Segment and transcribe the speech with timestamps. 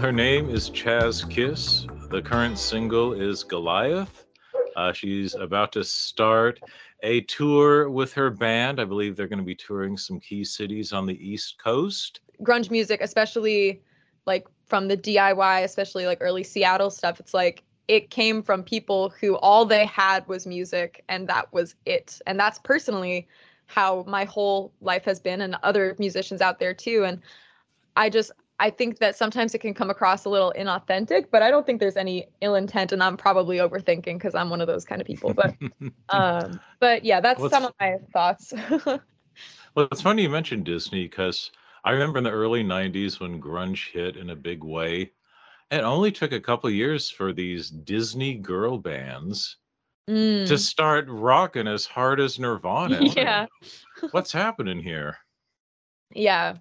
[0.00, 1.84] Her name is Chaz Kiss.
[2.08, 4.26] The current single is Goliath.
[4.76, 6.60] Uh, she's about to start
[7.02, 8.80] a tour with her band.
[8.80, 12.20] I believe they're going to be touring some key cities on the East Coast.
[12.42, 13.82] Grunge music, especially
[14.24, 19.12] like from the DIY, especially like early Seattle stuff, it's like it came from people
[19.20, 22.20] who all they had was music and that was it.
[22.24, 23.26] And that's personally
[23.66, 27.04] how my whole life has been and other musicians out there too.
[27.04, 27.20] And
[27.96, 28.30] I just
[28.60, 31.78] I think that sometimes it can come across a little inauthentic, but I don't think
[31.78, 35.06] there's any ill intent, and I'm probably overthinking because I'm one of those kind of
[35.06, 35.32] people.
[35.32, 35.54] But,
[36.08, 38.52] um, but yeah, that's some of my thoughts.
[38.86, 41.52] well, it's funny you mentioned Disney because
[41.84, 45.12] I remember in the early '90s when grunge hit in a big way.
[45.70, 49.58] It only took a couple years for these Disney girl bands
[50.08, 50.46] mm.
[50.46, 53.00] to start rocking as hard as Nirvana.
[53.16, 53.46] Yeah.
[54.12, 55.18] What's happening here?
[56.14, 56.56] Yeah,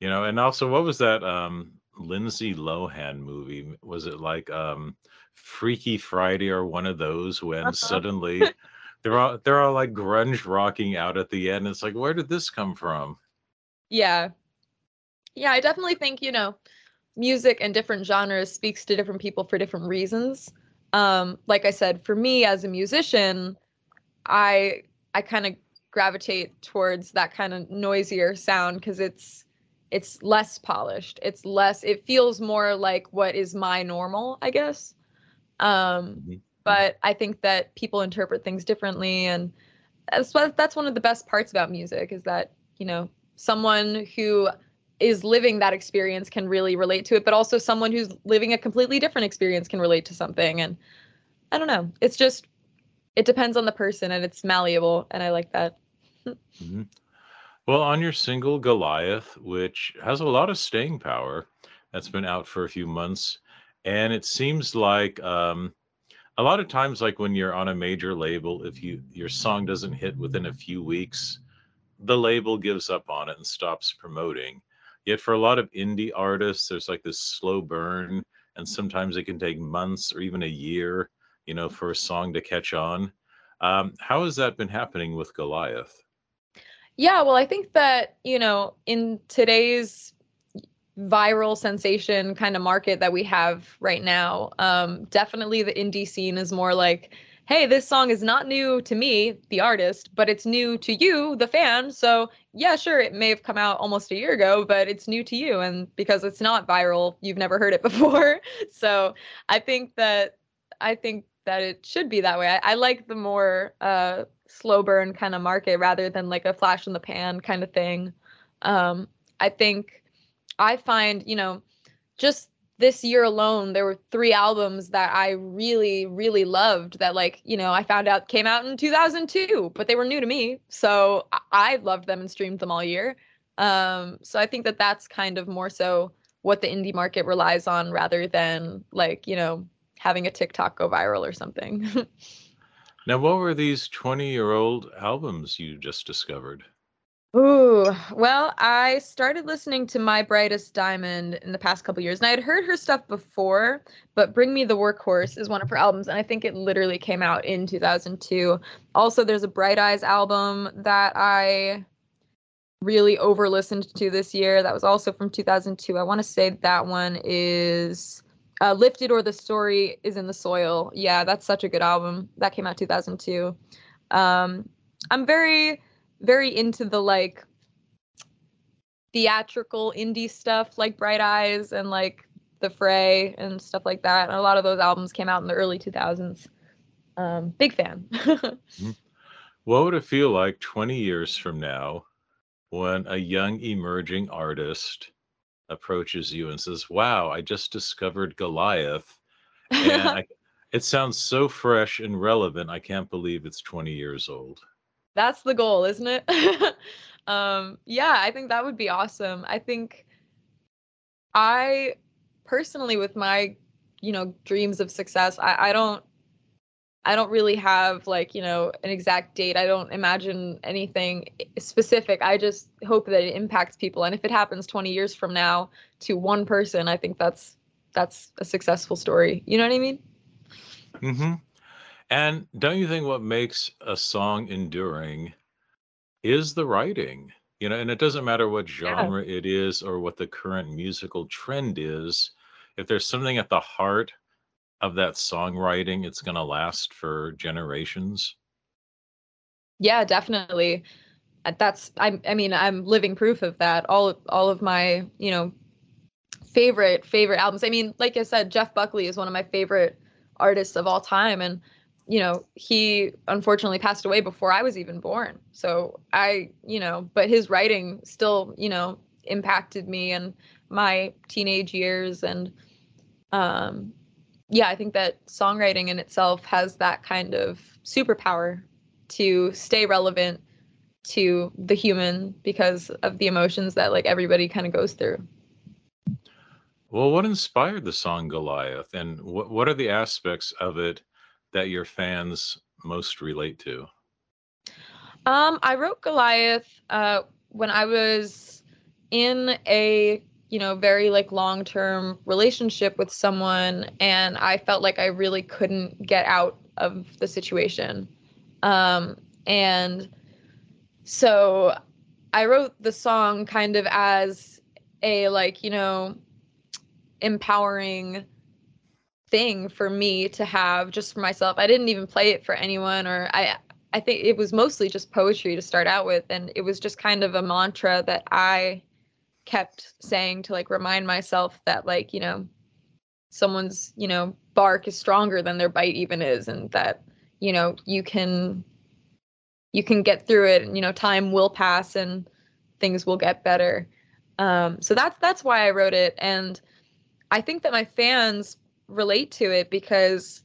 [0.00, 3.74] you know, and also what was that um Lindsay Lohan movie?
[3.82, 4.96] Was it like um
[5.34, 7.72] Freaky Friday or one of those when uh-huh.
[7.72, 8.42] suddenly
[9.02, 11.66] they're all they're all like grunge rocking out at the end.
[11.68, 13.16] It's like, where did this come from?
[13.88, 14.30] Yeah.
[15.34, 16.56] Yeah, I definitely think, you know,
[17.16, 20.50] music and different genres speaks to different people for different reasons.
[20.92, 23.56] Um, like I said, for me as a musician,
[24.26, 24.82] I
[25.14, 25.54] I kind of
[25.90, 29.45] gravitate towards that kind of noisier sound because it's
[29.90, 34.94] it's less polished it's less it feels more like what is my normal i guess
[35.60, 36.34] um mm-hmm.
[36.64, 39.52] but i think that people interpret things differently and
[40.10, 44.48] that's that's one of the best parts about music is that you know someone who
[44.98, 48.58] is living that experience can really relate to it but also someone who's living a
[48.58, 50.76] completely different experience can relate to something and
[51.52, 52.46] i don't know it's just
[53.14, 55.78] it depends on the person and it's malleable and i like that
[56.26, 56.82] mm-hmm.
[57.66, 61.48] Well, on your single Goliath, which has a lot of staying power,
[61.92, 63.38] that's been out for a few months,
[63.84, 65.72] and it seems like um,
[66.38, 69.66] a lot of times, like when you're on a major label, if you your song
[69.66, 71.40] doesn't hit within a few weeks,
[72.00, 74.62] the label gives up on it and stops promoting.
[75.06, 78.22] Yet for a lot of indie artists, there's like this slow burn,
[78.56, 81.10] and sometimes it can take months or even a year,
[81.46, 83.12] you know, for a song to catch on.
[83.60, 86.05] Um, how has that been happening with Goliath?
[86.96, 90.14] Yeah, well, I think that, you know, in today's
[90.98, 96.38] viral sensation kind of market that we have right now, um, definitely the indie scene
[96.38, 97.14] is more like,
[97.46, 101.36] hey, this song is not new to me, the artist, but it's new to you,
[101.36, 101.92] the fan.
[101.92, 105.22] So, yeah, sure, it may have come out almost a year ago, but it's new
[105.24, 105.60] to you.
[105.60, 108.40] And because it's not viral, you've never heard it before.
[108.70, 109.14] so,
[109.48, 110.38] I think that,
[110.80, 112.48] I think that it should be that way.
[112.48, 114.24] I, I like the more uh,
[114.56, 117.72] slow burn kind of market rather than like a flash in the pan kind of
[117.72, 118.12] thing.
[118.62, 119.08] Um,
[119.40, 120.02] I think
[120.58, 121.62] I find, you know,
[122.16, 127.40] just this year alone, there were three albums that I really, really loved that, like,
[127.44, 130.60] you know, I found out came out in 2002, but they were new to me.
[130.68, 133.16] So I loved them and streamed them all year.
[133.58, 136.12] Um, so I think that that's kind of more so
[136.42, 139.66] what the indie market relies on rather than like, you know,
[139.98, 142.06] having a TikTok go viral or something.
[143.06, 146.64] Now, what were these 20 year old albums you just discovered?
[147.36, 152.26] Ooh, well, I started listening to My Brightest Diamond in the past couple years, and
[152.26, 153.84] I had heard her stuff before,
[154.14, 156.98] but Bring Me the Workhorse is one of her albums, and I think it literally
[156.98, 158.58] came out in 2002.
[158.94, 161.84] Also, there's a Bright Eyes album that I
[162.80, 165.98] really over listened to this year that was also from 2002.
[165.98, 168.22] I want to say that one is
[168.60, 170.90] uh, Lifted or the Story is in the Soil.
[170.94, 172.28] Yeah, that's such a good album.
[172.38, 173.54] That came out 2002.
[174.10, 174.68] Um,
[175.10, 175.82] I'm very,
[176.20, 177.44] very into the like
[179.12, 182.26] theatrical indie stuff like Bright Eyes and like
[182.60, 184.28] The Fray and stuff like that.
[184.28, 186.46] And a lot of those albums came out in the early 2000s.
[187.16, 188.04] Um, big fan.
[188.78, 188.90] Mm-hmm.
[189.64, 192.04] what would it feel like 20 years from now
[192.68, 195.12] when a young emerging artist
[195.68, 199.18] approaches you and says, "Wow, I just discovered Goliath,"
[199.70, 200.24] and I,
[200.72, 202.70] it sounds so fresh and relevant.
[202.70, 204.60] I can't believe it's 20 years old.
[205.14, 206.24] That's the goal, isn't it?
[207.26, 209.44] um, yeah, I think that would be awesome.
[209.48, 210.06] I think
[211.34, 211.94] I
[212.44, 213.56] personally, with my
[214.00, 216.04] you know dreams of success, I, I don't
[217.06, 219.56] I don't really have like, you know, an exact date.
[219.56, 222.20] I don't imagine anything specific.
[222.20, 224.02] I just hope that it impacts people.
[224.02, 225.70] And if it happens 20 years from now
[226.00, 227.56] to one person, I think that's
[227.92, 229.44] that's a successful story.
[229.46, 229.98] You know what I mean?
[230.96, 231.34] Mm-hmm.
[232.10, 235.32] And don't you think what makes a song enduring
[236.24, 237.32] is the writing?
[237.60, 239.36] You know, and it doesn't matter what genre yeah.
[239.36, 242.32] it is or what the current musical trend is.
[242.76, 244.12] If there's something at the heart
[244.80, 248.36] of that songwriting, it's going to last for generations.
[249.78, 250.84] Yeah, definitely.
[251.44, 253.88] Uh, that's I I mean, I'm living proof of that.
[253.88, 255.52] All all of my, you know,
[256.52, 257.64] favorite favorite albums.
[257.64, 259.98] I mean, like I said, Jeff Buckley is one of my favorite
[260.38, 261.60] artists of all time and
[262.08, 265.40] you know, he unfortunately passed away before I was even born.
[265.50, 270.32] So I, you know, but his writing still, you know, impacted me and
[270.68, 272.52] my teenage years and
[273.32, 273.92] um
[274.48, 278.62] yeah, I think that songwriting in itself has that kind of superpower
[279.08, 280.40] to stay relevant
[281.08, 285.18] to the human because of the emotions that like everybody kind of goes through.
[286.90, 291.02] Well, what inspired the song Goliath and what what are the aspects of it
[291.52, 293.86] that your fans most relate to?
[295.26, 298.62] Um, I wrote Goliath uh, when I was
[299.10, 304.98] in a you know very like long term relationship with someone, and I felt like
[304.98, 308.08] I really couldn't get out of the situation,
[308.62, 309.16] um,
[309.46, 310.08] and
[311.04, 311.76] so
[312.32, 314.60] I wrote the song kind of as
[315.02, 316.16] a like you know
[317.20, 318.24] empowering
[319.30, 321.58] thing for me to have just for myself.
[321.58, 323.56] I didn't even play it for anyone or I
[323.92, 326.98] I think it was mostly just poetry to start out with and it was just
[326.98, 328.82] kind of a mantra that I
[329.46, 332.46] kept saying to like remind myself that like, you know,
[333.30, 337.02] someone's, you know, bark is stronger than their bite even is and that,
[337.40, 338.62] you know, you can
[339.72, 342.28] you can get through it and you know, time will pass and
[342.80, 343.88] things will get better.
[344.38, 346.60] Um so that's that's why I wrote it and
[347.30, 348.56] I think that my fans
[348.88, 350.42] relate to it because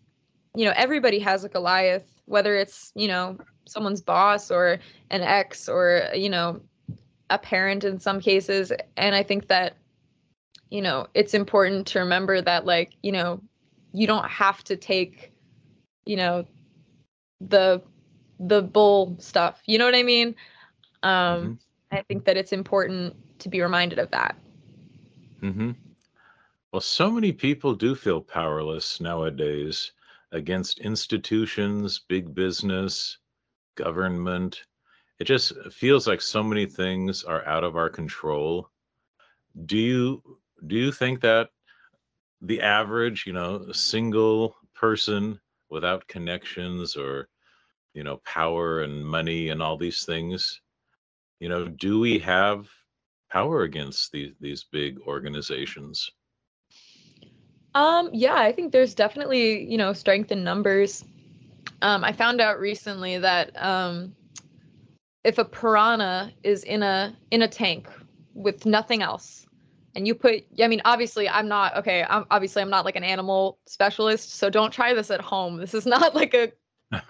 [0.55, 3.37] you know everybody has a Goliath, whether it's you know
[3.67, 6.61] someone's boss or an ex or you know
[7.31, 9.75] a parent in some cases, and I think that
[10.69, 13.41] you know it's important to remember that like you know
[13.93, 15.33] you don't have to take
[16.05, 16.45] you know
[17.41, 17.81] the
[18.39, 20.33] the bull stuff you know what i mean
[21.03, 21.53] um mm-hmm.
[21.91, 24.35] i think that it's important to be reminded of that
[25.41, 25.71] mm-hmm
[26.71, 29.91] well, so many people do feel powerless nowadays
[30.31, 33.17] against institutions, big business,
[33.75, 34.63] government.
[35.21, 38.71] It just feels like so many things are out of our control.
[39.67, 40.23] Do you
[40.65, 41.49] do you think that
[42.41, 45.39] the average, you know, single person
[45.69, 47.29] without connections or
[47.93, 50.59] you know, power and money and all these things,
[51.39, 52.67] you know, do we have
[53.29, 56.09] power against these these big organizations?
[57.75, 61.05] Um, yeah, I think there's definitely, you know, strength in numbers.
[61.83, 64.15] Um, I found out recently that um,
[65.23, 67.87] if a piranha is in a in a tank
[68.33, 69.45] with nothing else,
[69.95, 72.05] and you put, I mean, obviously, I'm not okay.
[72.07, 75.57] I'm obviously I'm not like an animal specialist, so don't try this at home.
[75.57, 76.51] This is not like a,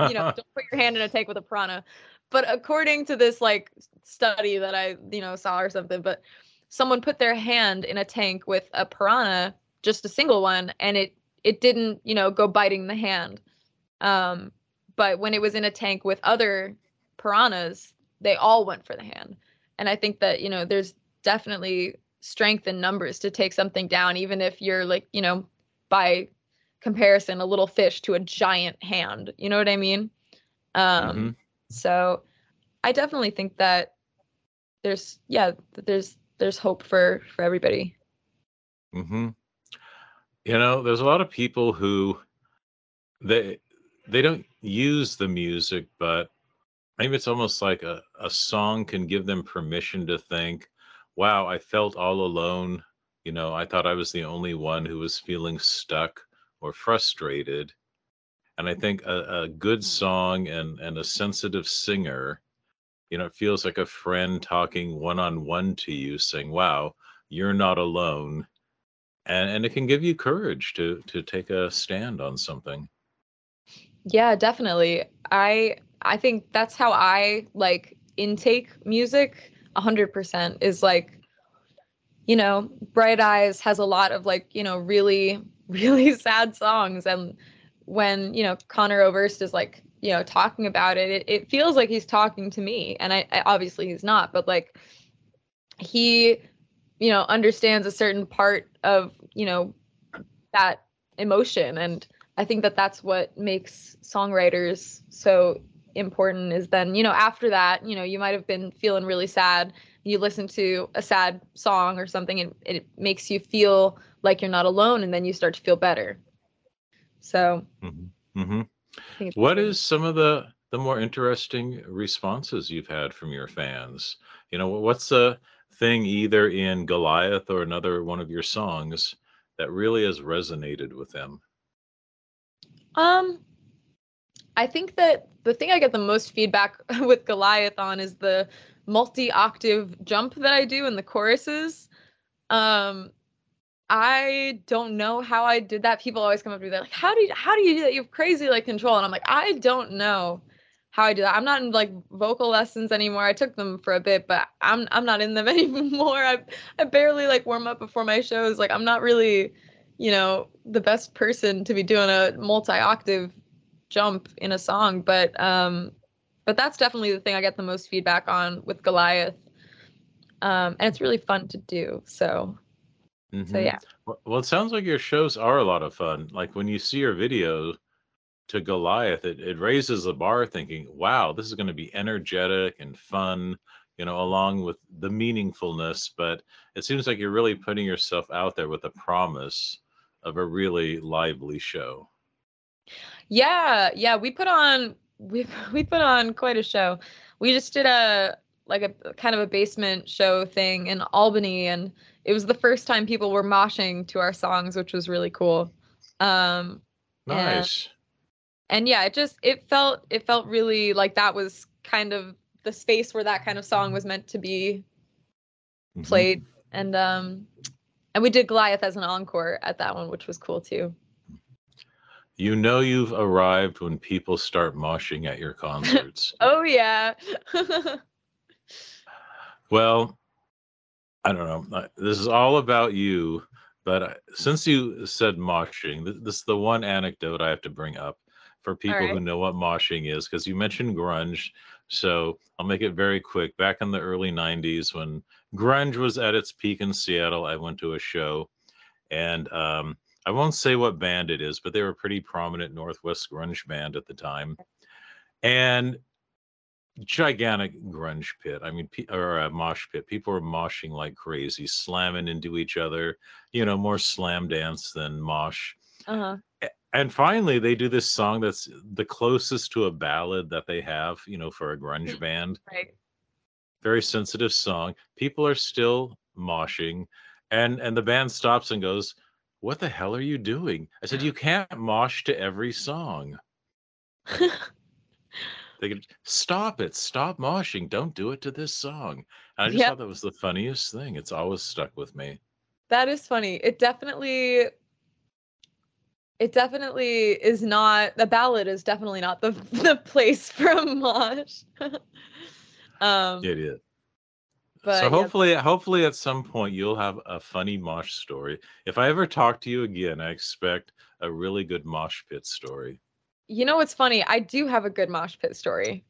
[0.07, 1.83] you know, don't put your hand in a tank with a piranha.
[2.29, 3.71] But according to this like
[4.03, 6.21] study that I, you know, saw or something, but
[6.71, 9.53] someone put their hand in a tank with a piranha
[9.83, 11.13] just a single one and it
[11.43, 13.41] it didn't you know go biting the hand
[13.99, 14.51] um
[14.95, 16.75] but when it was in a tank with other
[17.17, 19.35] piranhas they all went for the hand
[19.77, 24.15] and i think that you know there's definitely strength in numbers to take something down
[24.15, 25.45] even if you're like you know
[25.89, 26.27] by
[26.81, 30.09] comparison a little fish to a giant hand you know what i mean
[30.75, 31.29] um mm-hmm.
[31.69, 32.21] so
[32.83, 33.93] i definitely think that
[34.83, 35.51] there's yeah
[35.85, 37.95] there's there's hope for for everybody
[38.93, 39.29] Mm-hmm.
[40.43, 42.19] you know, there's a lot of people who
[43.21, 43.59] they
[44.07, 46.29] they don't use the music, but
[47.01, 50.69] maybe it's almost like a, a song can give them permission to think,
[51.15, 52.83] wow, I felt all alone.
[53.23, 56.21] You know, I thought I was the only one who was feeling stuck
[56.61, 57.73] or frustrated.
[58.59, 59.83] And I think a, a good mm.
[59.83, 62.39] song and, and a sensitive singer,
[63.09, 66.93] you know, it feels like a friend talking one on one to you, saying, wow,
[67.29, 68.45] you're not alone
[69.25, 72.87] and and it can give you courage to to take a stand on something
[74.05, 81.17] yeah definitely i i think that's how i like intake music 100% is like
[82.27, 85.41] you know bright eyes has a lot of like you know really
[85.71, 87.05] really sad songs.
[87.05, 87.35] And
[87.85, 91.75] when you know Conor Oberst is like you know talking about it it, it feels
[91.75, 92.95] like he's talking to me.
[92.99, 94.77] And I, I obviously he's not but like
[95.79, 96.37] he
[96.99, 99.73] you know understands a certain part of you know
[100.53, 100.83] that
[101.17, 101.77] emotion.
[101.77, 102.05] And
[102.37, 105.61] i think that that's what makes songwriters so
[105.95, 109.27] important is then you know after that you know you might have been feeling really
[109.27, 109.73] sad.
[110.03, 114.49] You listen to a sad song or something and it makes you feel like you're
[114.49, 116.19] not alone and then you start to feel better.
[117.19, 118.41] So mm-hmm.
[118.41, 119.29] Mm-hmm.
[119.35, 124.17] what is some of the the more interesting responses you've had from your fans?
[124.51, 125.37] You know what's the
[125.75, 129.15] thing either in goliath or another one of your songs
[129.57, 131.41] that really has resonated with them?
[132.95, 133.39] Um
[134.57, 138.47] i think that the thing i get the most feedback with goliath on is the
[138.87, 141.89] multi-octave jump that I do in the choruses.
[142.49, 143.11] Um,
[143.89, 146.01] I don't know how I did that.
[146.01, 147.81] People always come up to me, they're like, "How do you how do you do
[147.81, 147.93] that?
[147.93, 150.41] You have crazy like control." And I'm like, I don't know
[150.91, 151.35] how I do that.
[151.35, 153.23] I'm not in like vocal lessons anymore.
[153.23, 156.17] I took them for a bit, but I'm I'm not in them anymore.
[156.17, 156.39] I
[156.79, 158.57] I barely like warm up before my shows.
[158.59, 159.53] Like I'm not really,
[159.97, 163.31] you know, the best person to be doing a multi-octave
[163.91, 165.91] jump in a song, but um
[166.45, 169.35] but that's definitely the thing I get the most feedback on with Goliath.
[170.41, 172.01] Um, and it's really fun to do.
[172.05, 172.57] So,
[173.31, 173.51] mm-hmm.
[173.51, 173.77] so yeah.
[174.25, 176.29] Well, it sounds like your shows are a lot of fun.
[176.31, 177.75] Like when you see your video
[178.47, 182.75] to Goliath, it, it raises the bar thinking, wow, this is going to be energetic
[182.79, 183.55] and fun,
[183.97, 186.09] you know, along with the meaningfulness.
[186.17, 186.41] But
[186.75, 189.77] it seems like you're really putting yourself out there with a promise
[190.23, 192.09] of a really lively show.
[193.31, 196.99] Yeah, yeah, we put on we we put on quite a show.
[197.39, 201.91] We just did a like a kind of a basement show thing in Albany, and
[202.25, 205.71] it was the first time people were moshing to our songs, which was really cool.
[206.19, 206.81] Um,
[207.25, 207.89] nice.
[208.69, 212.35] And, and yeah, it just it felt it felt really like that was kind of
[212.63, 214.83] the space where that kind of song was meant to be
[215.97, 216.03] mm-hmm.
[216.03, 216.67] played, mm-hmm.
[216.73, 217.47] and um,
[218.13, 220.93] and we did Goliath as an encore at that one, which was cool too.
[222.37, 226.33] You know you've arrived when people start moshing at your concerts.
[226.41, 227.13] oh yeah.
[229.71, 230.17] well,
[231.23, 231.87] I don't know.
[231.97, 233.43] This is all about you,
[233.85, 238.17] but since you said moshing, this is the one anecdote I have to bring up
[238.63, 239.11] for people right.
[239.11, 241.49] who know what moshing is because you mentioned grunge.
[241.87, 243.55] So I'll make it very quick.
[243.57, 245.21] Back in the early 90s, when
[245.55, 248.49] grunge was at its peak in Seattle, I went to a show
[249.09, 252.73] and um, I won't say what band it is, but they were a pretty prominent
[252.73, 254.57] Northwest grunge band at the time.
[255.41, 255.97] And
[257.05, 258.61] gigantic grunge pit.
[258.63, 260.07] I mean, or a mosh pit.
[260.07, 263.17] People were moshing like crazy, slamming into each other.
[263.53, 265.73] You know, more slam dance than mosh.
[266.07, 266.37] Uh-huh.
[266.93, 271.19] And finally, they do this song that's the closest to a ballad that they have.
[271.25, 272.59] You know, for a grunge band.
[272.71, 272.93] Right.
[273.81, 274.93] Very sensitive song.
[275.17, 277.05] People are still moshing,
[277.49, 279.15] and and the band stops and goes
[279.61, 280.87] what the hell are you doing?
[281.01, 283.37] I said, you can't mosh to every song.
[285.79, 289.23] they could stop it, stop moshing, don't do it to this song.
[289.57, 289.89] And I just yep.
[289.89, 291.15] thought that was the funniest thing.
[291.15, 292.39] It's always stuck with me.
[292.89, 293.55] That is funny.
[293.57, 294.65] It definitely
[296.39, 301.61] it definitely is not the ballad is definitely not the the place for a mosh.
[303.01, 303.79] um it is.
[304.83, 305.61] But so hopefully, yeah.
[305.61, 308.59] hopefully at some point you'll have a funny mosh story.
[308.85, 312.99] If I ever talk to you again, I expect a really good mosh pit story.
[313.47, 314.23] You know what's funny?
[314.25, 316.03] I do have a good mosh pit story.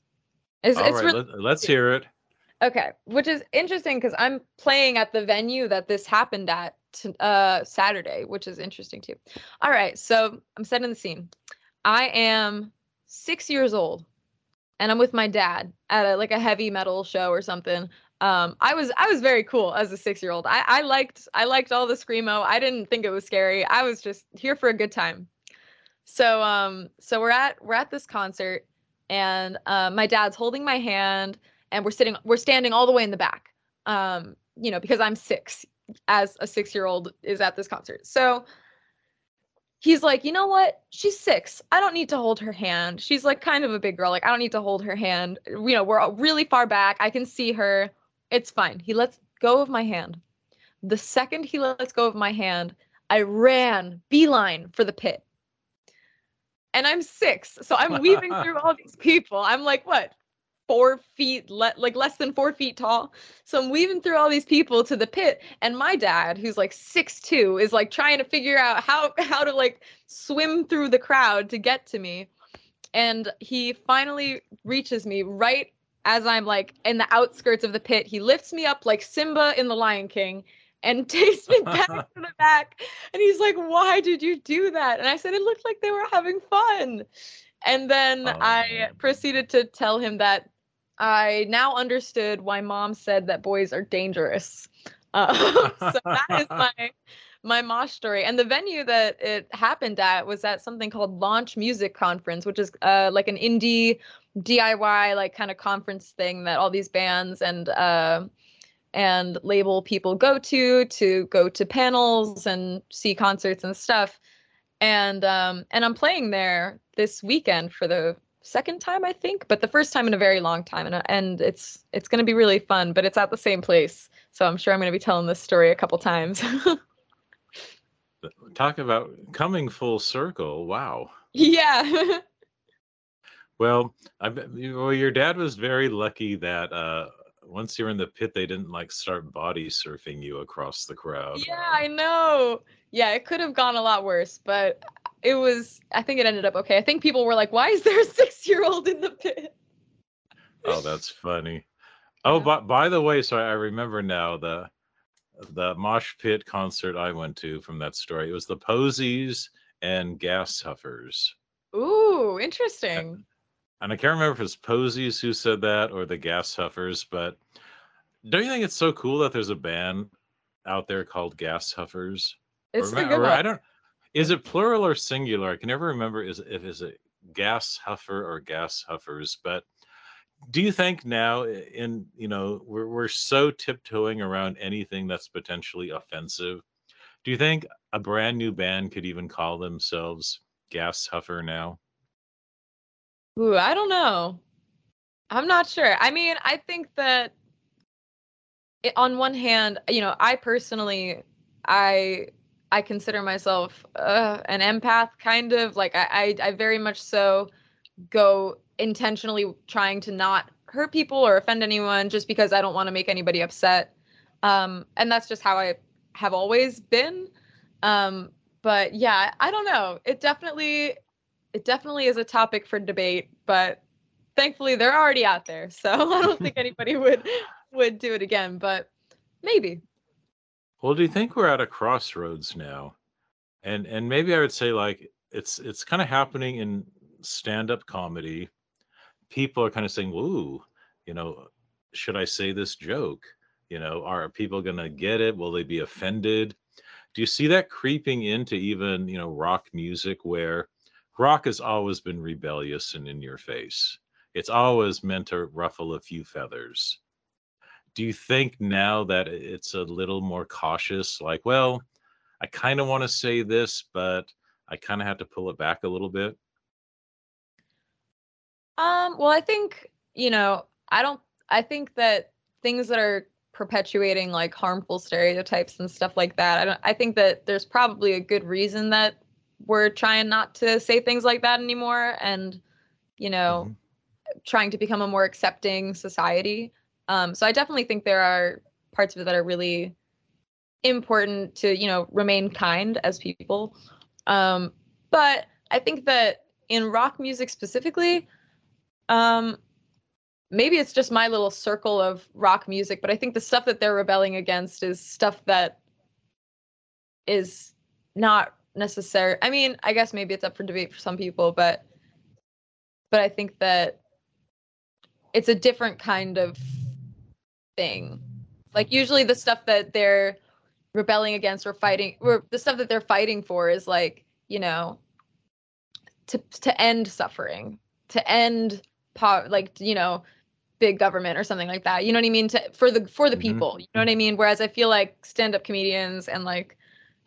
[0.64, 2.06] It's, All it's right, really- let, let's hear it.
[2.64, 7.16] Okay, which is interesting because I'm playing at the venue that this happened at t-
[7.20, 9.16] uh, Saturday, which is interesting too.
[9.64, 11.28] All right, so I'm setting the scene.
[11.86, 12.72] I am
[13.08, 14.06] six years old,
[14.80, 17.90] and I'm with my dad at a, like a heavy metal show or something
[18.22, 20.46] um, I was I was very cool as a six year old.
[20.46, 22.44] I, I liked I liked all the screamo.
[22.44, 23.66] I didn't think it was scary.
[23.66, 25.28] I was just here for a good time.
[26.06, 28.66] So um so we're at we're at this concert
[29.10, 31.40] and uh, my dad's holding my hand
[31.72, 33.50] and we're sitting we're standing all the way in the back.
[33.88, 35.66] Um, you know, because I'm six
[36.08, 38.06] as a six year old is at this concert.
[38.06, 38.46] So
[39.80, 40.84] he's like, you know what?
[40.92, 41.60] She's six.
[41.72, 43.02] I don't need to hold her hand.
[43.02, 44.12] She's like kind of a big girl.
[44.12, 45.40] Like I don't need to hold her hand.
[45.48, 46.98] You know, we're really far back.
[47.00, 47.90] I can see her.
[48.32, 48.80] It's fine.
[48.80, 50.20] He lets go of my hand.
[50.82, 52.76] The second he lets go of my hand,
[53.10, 55.24] I ran beeline for the pit.
[56.74, 57.60] And I'm six.
[57.62, 59.38] So I'm weaving through all these people.
[59.40, 60.14] I'm like, what?
[60.68, 63.14] Four feet, le- like less than four feet tall.
[63.44, 65.42] So I'm weaving through all these people to the pit.
[65.62, 69.44] And my dad, who's like six two, is like trying to figure out how how
[69.44, 72.30] to like swim through the crowd to get to me.
[72.94, 75.74] And he finally reaches me right
[76.06, 79.54] as I'm like in the outskirts of the pit, he lifts me up like Simba
[79.58, 80.44] in The Lion King
[80.84, 82.82] and takes me back to the back.
[83.14, 85.00] And he's like, Why did you do that?
[85.00, 87.04] And I said, It looked like they were having fun.
[87.66, 88.90] And then oh, I man.
[88.98, 90.50] proceeded to tell him that
[90.98, 94.68] I now understood why mom said that boys are dangerous.
[95.14, 96.92] Uh, so that is my
[97.44, 98.24] my mosh story.
[98.24, 102.60] And the venue that it happened at was at something called Launch Music Conference, which
[102.60, 103.98] is uh, like an indie
[104.40, 108.26] DIY like kind of conference thing that all these bands and uh,
[108.94, 114.20] and label people go to to go to panels and see concerts and stuff.
[114.80, 119.62] And um, and I'm playing there this weekend for the second time I think, but
[119.62, 122.34] the first time in a very long time, and and it's it's going to be
[122.34, 122.94] really fun.
[122.94, 125.40] But it's at the same place, so I'm sure I'm going to be telling this
[125.40, 126.42] story a couple times.
[128.54, 130.68] Talk about coming full circle.
[130.68, 131.10] Wow.
[131.34, 132.20] Yeah.
[133.62, 137.10] well, I well, your dad was very lucky that uh,
[137.44, 141.38] once you're in the pit, they didn't like start body surfing you across the crowd.
[141.46, 142.64] Yeah, I know.
[142.90, 144.84] Yeah, it could have gone a lot worse, but
[145.22, 145.80] it was.
[145.92, 146.76] I think it ended up okay.
[146.76, 149.56] I think people were like, "Why is there a six-year-old in the pit?"
[150.66, 151.64] Oh, that's funny.
[152.26, 152.44] Oh, yeah.
[152.44, 154.68] but by the way, so I remember now the
[155.52, 158.32] the mosh pit concert I went to from that story.
[158.32, 159.52] It was the Posies
[159.84, 161.36] and Gas Huffers.
[161.76, 163.24] Ooh, interesting.
[163.82, 167.38] And I can't remember if it's Posies who said that or the Gas Huffers, but
[168.30, 170.08] don't you think it's so cool that there's a band
[170.68, 172.38] out there called Gas Huffers?
[172.74, 173.32] It's or, a good or, one.
[173.32, 173.62] I don't.
[174.14, 175.52] Is it plural or singular?
[175.52, 176.22] I can never remember.
[176.22, 177.00] Is if is it
[177.34, 179.40] gas huffer or gas huffers?
[179.44, 179.64] But
[180.50, 185.92] do you think now in you know we're we're so tiptoeing around anything that's potentially
[185.92, 186.62] offensive
[187.24, 191.80] do you think a brand new band could even call themselves gas huffer now
[193.42, 194.40] Ooh, i don't know
[195.32, 197.34] i'm not sure i mean i think that
[198.84, 201.24] it, on one hand you know i personally
[201.66, 202.28] i
[202.72, 207.50] i consider myself uh, an empath kind of like I, I i very much so
[208.10, 212.88] go intentionally trying to not hurt people or offend anyone just because I don't want
[212.88, 213.94] to make anybody upset.
[214.44, 215.76] Um, and that's just how I
[216.14, 217.28] have always been.
[217.84, 220.00] Um, but yeah, I don't know.
[220.06, 220.96] It definitely,
[221.54, 223.30] it definitely is a topic for debate.
[223.46, 223.84] But
[224.36, 227.28] thankfully, they're already out there, so I don't think anybody would
[227.72, 228.58] would do it again.
[228.58, 228.90] But
[229.44, 229.82] maybe.
[230.82, 232.96] Well, do you think we're at a crossroads now?
[233.64, 236.84] And and maybe I would say like it's it's kind of happening in
[237.22, 238.50] stand-up comedy
[239.32, 240.62] people are kind of saying, "Ooh,
[241.08, 241.48] you know,
[241.94, 243.24] should I say this joke?
[243.70, 245.36] You know, are people going to get it?
[245.36, 246.56] Will they be offended?"
[247.14, 250.70] Do you see that creeping into even, you know, rock music where
[251.18, 253.98] rock has always been rebellious and in your face.
[254.34, 257.00] It's always meant to ruffle a few feathers.
[257.96, 261.82] Do you think now that it's a little more cautious like, well,
[262.42, 264.32] I kind of want to say this, but
[264.70, 266.38] I kind of have to pull it back a little bit?
[268.78, 271.20] Um, well, I think, you know, I don't
[271.50, 272.32] I think that
[272.64, 277.16] things that are perpetuating like harmful stereotypes and stuff like that, I don't I think
[277.18, 279.21] that there's probably a good reason that
[279.66, 282.62] we're trying not to say things like that anymore and
[283.22, 284.40] you know, mm-hmm.
[284.46, 286.74] trying to become a more accepting society.
[287.08, 288.62] Um, so I definitely think there are
[288.94, 289.96] parts of it that are really
[290.84, 293.76] important to, you know, remain kind as people.
[294.26, 294.74] Um,
[295.12, 298.28] but I think that in rock music specifically,
[299.08, 299.58] um,
[300.50, 303.80] maybe it's just my little circle of rock music, but I think the stuff that
[303.80, 305.80] they're rebelling against is stuff that
[307.28, 307.74] is
[308.16, 309.38] not necessary.
[309.42, 311.86] I mean, I guess maybe it's up for debate for some people, but
[313.10, 314.00] but I think that
[315.34, 316.58] it's a different kind of
[317.78, 318.22] thing.
[318.74, 320.38] Like usually the stuff that they're
[320.94, 324.98] rebelling against or fighting or the stuff that they're fighting for is like, you know,
[326.28, 327.78] to to end suffering,
[328.10, 328.82] to end
[329.14, 330.24] po- like you know
[330.80, 333.30] big government or something like that you know what i mean to for the for
[333.30, 333.42] the mm-hmm.
[333.42, 336.76] people you know what i mean whereas i feel like stand-up comedians and like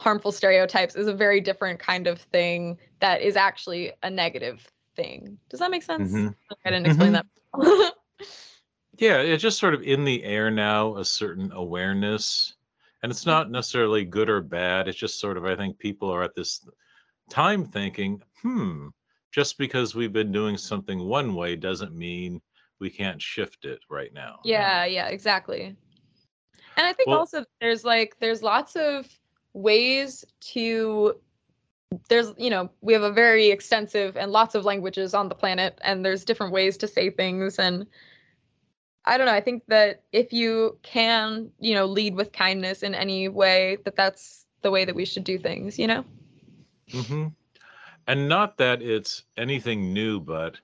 [0.04, 5.36] harmful stereotypes is a very different kind of thing that is actually a negative thing
[5.48, 6.28] does that make sense mm-hmm.
[6.64, 7.62] i didn't explain mm-hmm.
[7.62, 7.92] that
[8.98, 12.54] yeah it's just sort of in the air now a certain awareness
[13.02, 16.22] and it's not necessarily good or bad it's just sort of i think people are
[16.22, 16.64] at this
[17.28, 18.88] time thinking hmm
[19.34, 22.40] just because we've been doing something one way doesn't mean
[22.78, 24.38] we can't shift it right now.
[24.44, 25.76] Yeah, yeah, exactly.
[26.76, 29.08] And I think well, also there's like there's lots of
[29.54, 31.14] ways to
[32.08, 35.78] there's you know we have a very extensive and lots of languages on the planet
[35.82, 37.86] and there's different ways to say things and
[39.04, 42.94] I don't know I think that if you can you know lead with kindness in
[42.94, 46.04] any way that that's the way that we should do things you know
[46.90, 47.28] mm-hmm.
[48.08, 50.58] and not that it's anything new but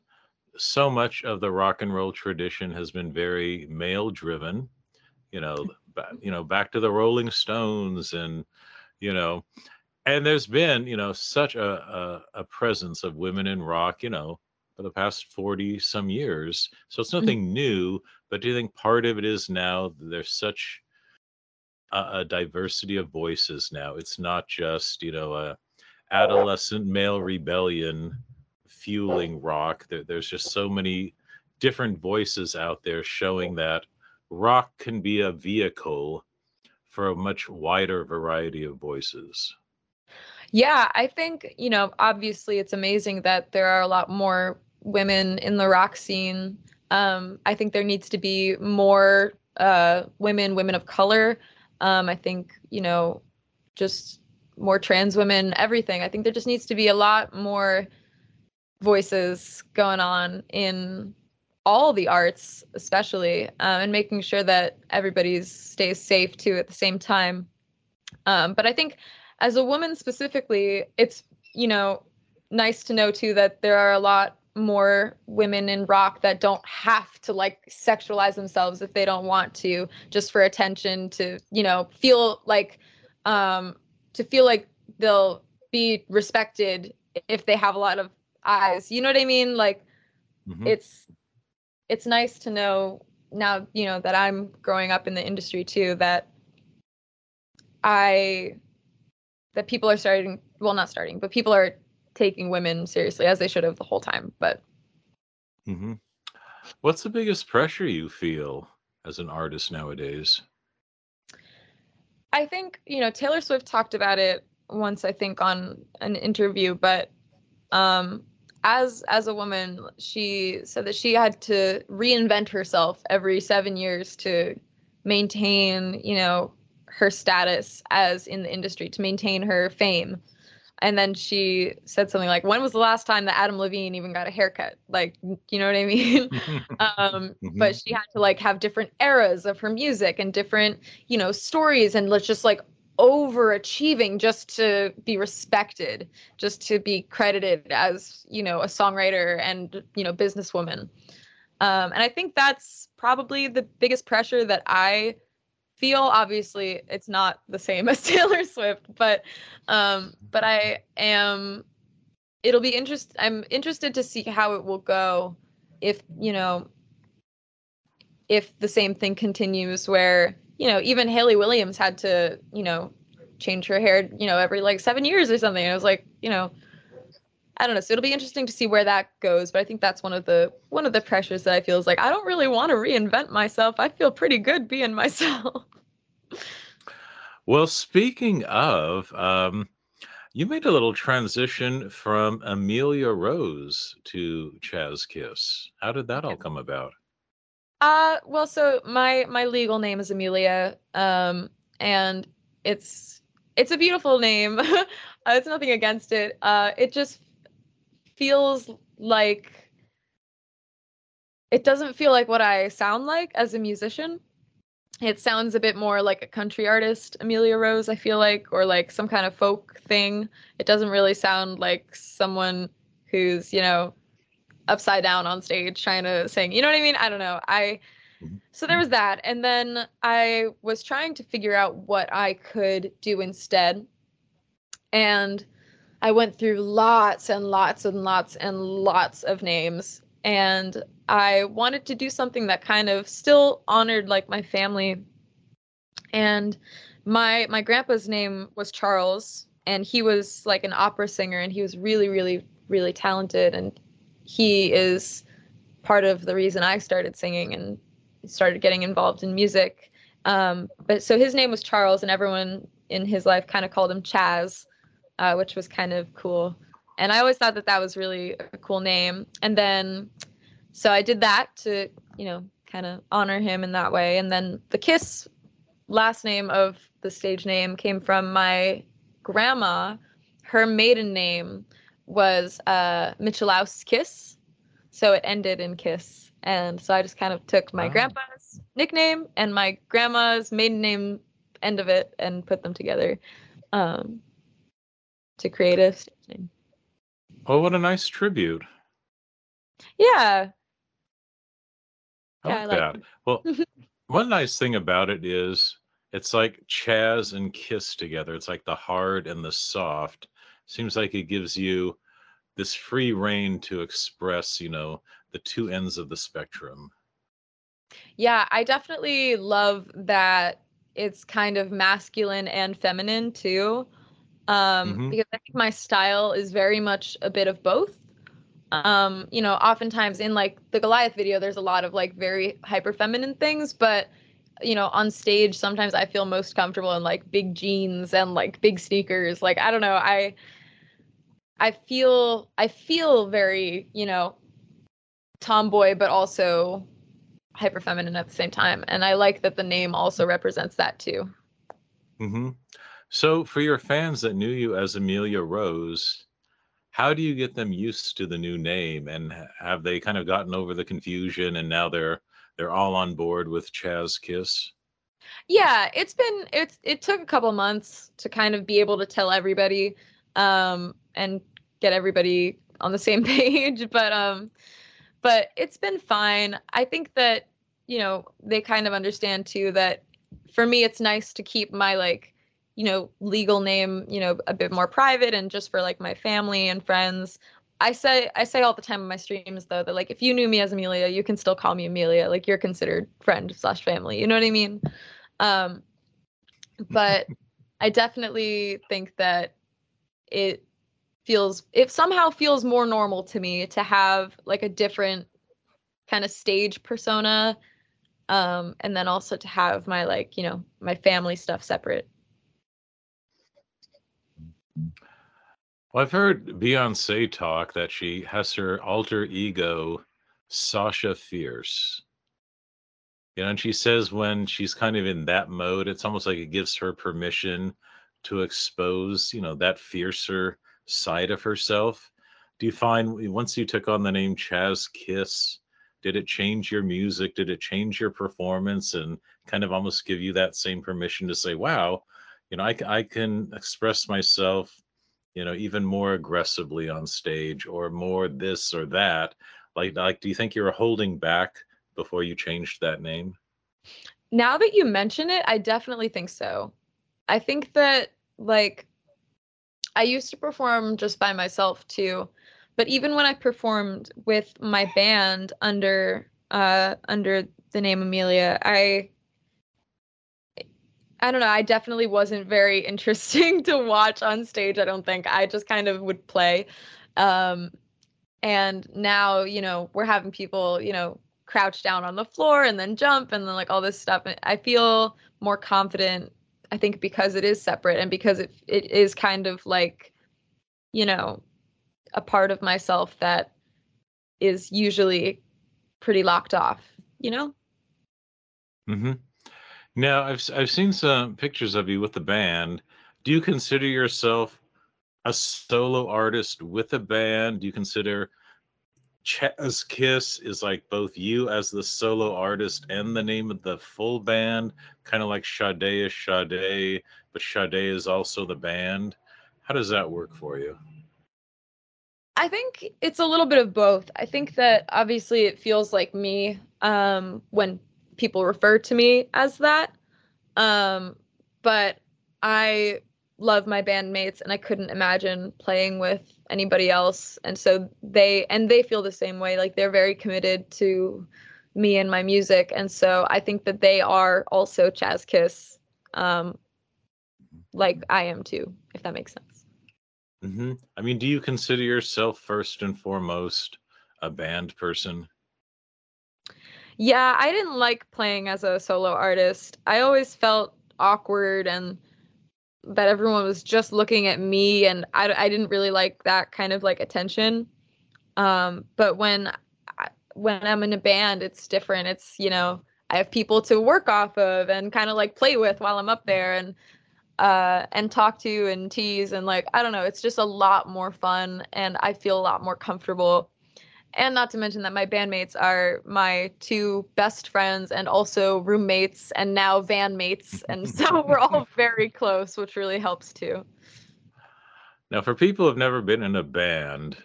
[0.61, 4.69] so much of the rock and roll tradition has been very male driven.
[5.33, 5.67] You know,
[6.21, 8.45] you know, back to the Rolling Stones, and
[9.01, 9.45] you know,
[10.07, 14.03] and there's been you know such a, a, a presence of women in rock.
[14.03, 14.39] You know,
[14.81, 16.71] for the past 40 some years.
[16.89, 17.27] So it's mm-hmm.
[17.27, 17.53] nothing mm-hmm.
[17.53, 20.81] new, but do you think part of it is now there's such
[21.93, 23.97] a, a, diversity of voices now?
[23.97, 25.59] It's not just, you know, a
[26.13, 28.17] adolescent male rebellion
[28.69, 29.87] fueling rock.
[29.91, 31.13] There, there's just so many
[31.59, 33.85] different voices out there showing that
[34.31, 36.25] rock can be a vehicle
[36.91, 39.55] for a much wider variety of voices.
[40.53, 45.39] Yeah, I think, you know, obviously it's amazing that there are a lot more women
[45.39, 46.59] in the rock scene.
[46.91, 51.39] Um, I think there needs to be more uh, women, women of color.
[51.81, 53.23] Um, I think, you know,
[53.77, 54.21] just
[54.59, 56.03] more trans women, everything.
[56.03, 57.87] I think there just needs to be a lot more
[58.83, 61.15] voices going on in
[61.67, 66.75] all the arts, especially, um, and making sure that everybody stays safe too at the
[66.75, 67.47] same time.
[68.27, 68.97] Um, but I think
[69.41, 71.23] as a woman specifically, it's,
[71.55, 72.03] you know,
[72.51, 76.65] nice to know too that there are a lot more women in rock that don't
[76.67, 81.63] have to like sexualize themselves if they don't want to just for attention to you
[81.63, 82.79] know feel like
[83.27, 83.77] um
[84.13, 84.67] to feel like
[84.99, 86.93] they'll be respected
[87.29, 88.11] if they have a lot of
[88.45, 89.85] eyes you know what i mean like
[90.49, 90.67] mm-hmm.
[90.67, 91.07] it's
[91.91, 95.95] it's nice to know now you know that i'm growing up in the industry too
[95.97, 96.29] that
[97.85, 98.55] i
[99.55, 101.77] that people are starting well not starting but people are
[102.15, 104.33] taking women seriously as they should have the whole time.
[104.39, 104.63] But
[105.67, 105.95] hmm
[106.83, 108.69] what's the biggest pressure you feel
[109.07, 110.43] as an artist nowadays?
[112.33, 115.05] I think you know Taylor Swift talked about it once.
[115.05, 117.11] I think on an interview, but
[117.73, 118.23] um,
[118.65, 124.17] as as a woman, she said that she had to reinvent herself every seven years
[124.17, 124.59] to
[125.05, 126.53] maintain, you know,
[126.87, 130.21] her status as in the industry, to maintain her fame.
[130.83, 134.13] And then she said something like when was the last time that adam levine even
[134.13, 134.77] got a haircut?
[134.89, 136.29] Like you know what i mean?
[136.81, 137.59] Um, mm-hmm.
[137.59, 141.31] but she had to like have different eras of her music and different you know
[141.31, 142.63] stories and let's just like
[143.01, 149.83] overachieving just to be respected just to be credited as you know a songwriter and
[149.95, 150.89] you know businesswoman.
[151.63, 155.15] Um, and i think that's probably the biggest pressure that i
[155.81, 156.03] feel.
[156.03, 159.25] Obviously it's not the same as Taylor Swift, but
[159.67, 161.65] um but I am
[162.43, 165.37] it'll be interest I'm interested to see how it will go
[165.81, 166.69] if, you know,
[168.29, 172.93] if the same thing continues where, you know, even Hayley Williams had to, you know,
[173.39, 175.65] change her hair, you know, every like 7 years or something.
[175.65, 176.51] And I was like, you know,
[177.57, 177.81] I don't know.
[177.81, 179.51] So it'll be interesting to see where that goes.
[179.51, 181.87] But I think that's one of the one of the pressures that I feel is
[181.87, 183.77] like I don't really want to reinvent myself.
[183.79, 185.65] I feel pretty good being myself.
[187.47, 189.67] Well, speaking of, um,
[190.35, 195.71] you made a little transition from Amelia Rose to Chaz Kiss.
[195.81, 196.93] How did that all come about?
[197.81, 202.27] Uh, well, so my my legal name is Amelia, um, and
[202.65, 203.23] it's
[203.57, 204.59] it's a beautiful name.
[204.59, 204.85] uh,
[205.29, 206.37] it's nothing against it.
[206.43, 207.21] Uh, it just
[208.17, 209.71] feels like
[211.51, 214.21] it doesn't feel like what I sound like as a musician
[215.01, 218.67] it sounds a bit more like a country artist, Amelia Rose, I feel like, or
[218.67, 220.29] like some kind of folk thing.
[220.59, 222.69] It doesn't really sound like someone
[223.07, 223.95] who's, you know,
[224.71, 226.53] upside down on stage trying to sing.
[226.53, 226.97] You know what I mean?
[226.97, 227.41] I don't know.
[227.49, 227.81] I
[228.23, 228.37] mm-hmm.
[228.53, 229.21] so there was that.
[229.25, 233.87] And then I was trying to figure out what I could do instead.
[234.93, 235.45] And
[236.03, 240.03] I went through lots and lots and lots and lots of names.
[240.25, 245.03] And I wanted to do something that kind of still honored like my family.
[246.13, 246.57] And
[247.05, 251.63] my my grandpa's name was Charles and he was like an opera singer and he
[251.63, 253.79] was really really really talented and
[254.31, 255.25] he is
[255.83, 257.77] part of the reason I started singing and
[258.27, 259.91] started getting involved in music.
[260.25, 263.91] Um, but so his name was Charles, and everyone in his life kind of called
[263.91, 264.67] him Chaz,
[265.19, 266.55] uh, which was kind of cool.
[266.99, 269.27] And I always thought that that was really a cool name.
[269.43, 270.09] And then
[270.73, 274.19] so I did that to, you know, kind of honor him in that way.
[274.19, 275.27] And then the Kiss
[275.89, 278.85] last name of the stage name came from my
[279.25, 279.97] grandma.
[280.43, 281.65] Her maiden name
[282.11, 284.37] was uh, Michelaus Kiss.
[284.91, 286.33] So it ended in Kiss.
[286.43, 287.93] And so I just kind of took my wow.
[287.93, 291.21] grandpa's nickname and my grandma's maiden name
[291.63, 293.19] end of it and put them together
[293.73, 294.21] um,
[295.39, 296.51] to create a stage name.
[297.47, 298.63] Oh, what a nice tribute.
[299.99, 300.49] Yeah.
[302.43, 303.03] I Yeah, like I like that.
[303.27, 303.45] Well,
[304.07, 305.79] one nice thing about it is
[306.13, 308.35] it's like Chaz and Kiss together.
[308.35, 310.29] It's like the hard and the soft.
[310.71, 311.99] Seems like it gives you
[312.57, 315.03] this free reign to express, you know,
[315.33, 316.93] the two ends of the spectrum.
[318.17, 320.61] Yeah, I definitely love that
[320.95, 323.87] it's kind of masculine and feminine too.
[324.49, 327.99] Um, hmm because I think my style is very much a bit of both.
[328.73, 332.59] Um, you know, oftentimes in like the Goliath video, there's a lot of like very
[332.65, 334.09] hyper feminine things, but
[334.63, 338.61] you know, on stage, sometimes I feel most comfortable in like big jeans and like
[338.61, 339.43] big sneakers.
[339.43, 340.35] Like, I don't know, I
[341.61, 344.37] I feel I feel very, you know,
[345.41, 346.87] tomboy, but also
[347.55, 348.85] hyper feminine at the same time.
[348.89, 351.31] And I like that the name also represents that too.
[352.19, 352.51] hmm
[353.11, 356.27] So, for your fans that knew you as Amelia Rose,
[356.91, 359.09] how do you get them used to the new name?
[359.09, 362.21] And have they kind of gotten over the confusion and now they're
[362.57, 364.73] they're all on board with Chaz Kiss?
[365.49, 369.07] Yeah, it's been it's it took a couple months to kind of be able to
[369.07, 369.97] tell everybody
[370.37, 371.41] um and
[371.81, 374.51] get everybody on the same page, but um
[375.23, 376.59] but it's been fine.
[376.73, 377.47] I think that
[377.87, 380.05] you know, they kind of understand too that
[380.53, 382.35] for me it's nice to keep my like
[382.77, 386.15] you know legal name you know a bit more private and just for like my
[386.15, 387.39] family and friends
[387.81, 390.33] i say i say all the time in my streams though that like if you
[390.33, 393.85] knew me as amelia you can still call me amelia like you're considered friend slash
[393.85, 394.81] family you know what i mean
[395.41, 395.83] um
[396.89, 397.27] but
[397.81, 399.55] i definitely think that
[400.31, 400.65] it
[401.31, 405.25] feels it somehow feels more normal to me to have like a different
[406.09, 407.57] kind of stage persona
[408.29, 412.09] um and then also to have my like you know my family stuff separate
[415.93, 420.05] Well, I've heard Beyonce talk that she has her alter ego,
[420.49, 422.03] Sasha Fierce.
[423.37, 426.39] You know, and she says when she's kind of in that mode, it's almost like
[426.39, 427.75] it gives her permission
[428.25, 430.59] to expose, you know, that fiercer
[430.91, 432.11] side of herself.
[432.59, 435.59] Do you find once you took on the name Chaz Kiss,
[436.03, 437.35] did it change your music?
[437.35, 441.35] Did it change your performance and kind of almost give you that same permission to
[441.35, 442.03] say, wow,
[442.51, 444.75] you know, I, I can express myself,
[445.35, 449.35] you know, even more aggressively on stage or more this or that?
[449.77, 451.57] Like, like, do you think you were holding back
[451.97, 453.35] before you changed that name?
[454.33, 456.73] now that you mention it i definitely think so
[457.29, 458.87] i think that like
[459.97, 462.29] i used to perform just by myself too
[462.77, 469.09] but even when i performed with my band under uh under the name amelia i
[471.23, 471.47] I don't know.
[471.49, 474.79] I definitely wasn't very interesting to watch on stage.
[474.79, 475.27] I don't think.
[475.27, 476.67] I just kind of would play.
[477.17, 477.71] Um,
[478.43, 482.79] and now, you know, we're having people, you know, crouch down on the floor and
[482.79, 484.23] then jump and then like all this stuff.
[484.43, 486.33] I feel more confident,
[486.73, 490.13] I think, because it is separate and because it it is kind of like,
[490.93, 491.43] you know,
[492.15, 493.53] a part of myself that
[494.41, 495.43] is usually
[496.01, 496.81] pretty locked off,
[497.19, 497.55] you know?
[498.89, 499.13] Mm-hmm.
[499.97, 502.83] Now, I've I've seen some pictures of you with the band.
[503.25, 504.61] Do you consider yourself
[505.25, 507.61] a solo artist with a band?
[507.61, 508.31] Do you consider
[509.25, 513.79] Chaz Kiss is like both you as the solo artist and the name of the
[513.79, 514.73] full band,
[515.05, 517.03] kind of like Sade is Sade,
[517.33, 519.17] but Sade is also the band?
[519.63, 520.77] How does that work for you?
[522.37, 524.11] I think it's a little bit of both.
[524.17, 527.79] I think that obviously it feels like me um, when
[528.17, 529.93] people refer to me as that.
[530.57, 531.17] Um,
[531.63, 531.99] but
[532.43, 533.01] I
[533.41, 537.39] love my bandmates and I couldn't imagine playing with anybody else.
[537.43, 539.57] And so they and they feel the same way.
[539.57, 541.27] Like they're very committed to
[541.75, 542.73] me and my music.
[542.77, 545.79] And so I think that they are also Chaz Kiss,
[546.15, 546.59] um,
[547.73, 549.65] like I am too, if that makes sense.
[550.45, 550.73] Mm-hmm.
[550.97, 553.79] I mean, do you consider yourself first and foremost
[554.23, 555.27] a band person?
[556.97, 559.79] Yeah, I didn't like playing as a solo artist.
[559.87, 561.97] I always felt awkward and
[562.85, 566.73] that everyone was just looking at me and I, I didn't really like that kind
[566.73, 567.67] of like attention.
[568.37, 569.53] Um, but when
[570.35, 572.09] when I'm in a band, it's different.
[572.09, 575.57] It's, you know, I have people to work off of and kind of like play
[575.57, 576.75] with while I'm up there and
[577.39, 580.89] uh and talk to and tease and like I don't know, it's just a lot
[580.89, 583.51] more fun and I feel a lot more comfortable
[584.15, 589.31] and not to mention that my bandmates are my two best friends and also roommates
[589.37, 590.63] and now van mates.
[590.69, 593.65] And so we're all very close, which really helps too.
[595.11, 597.17] Now, for people who've never been in a band,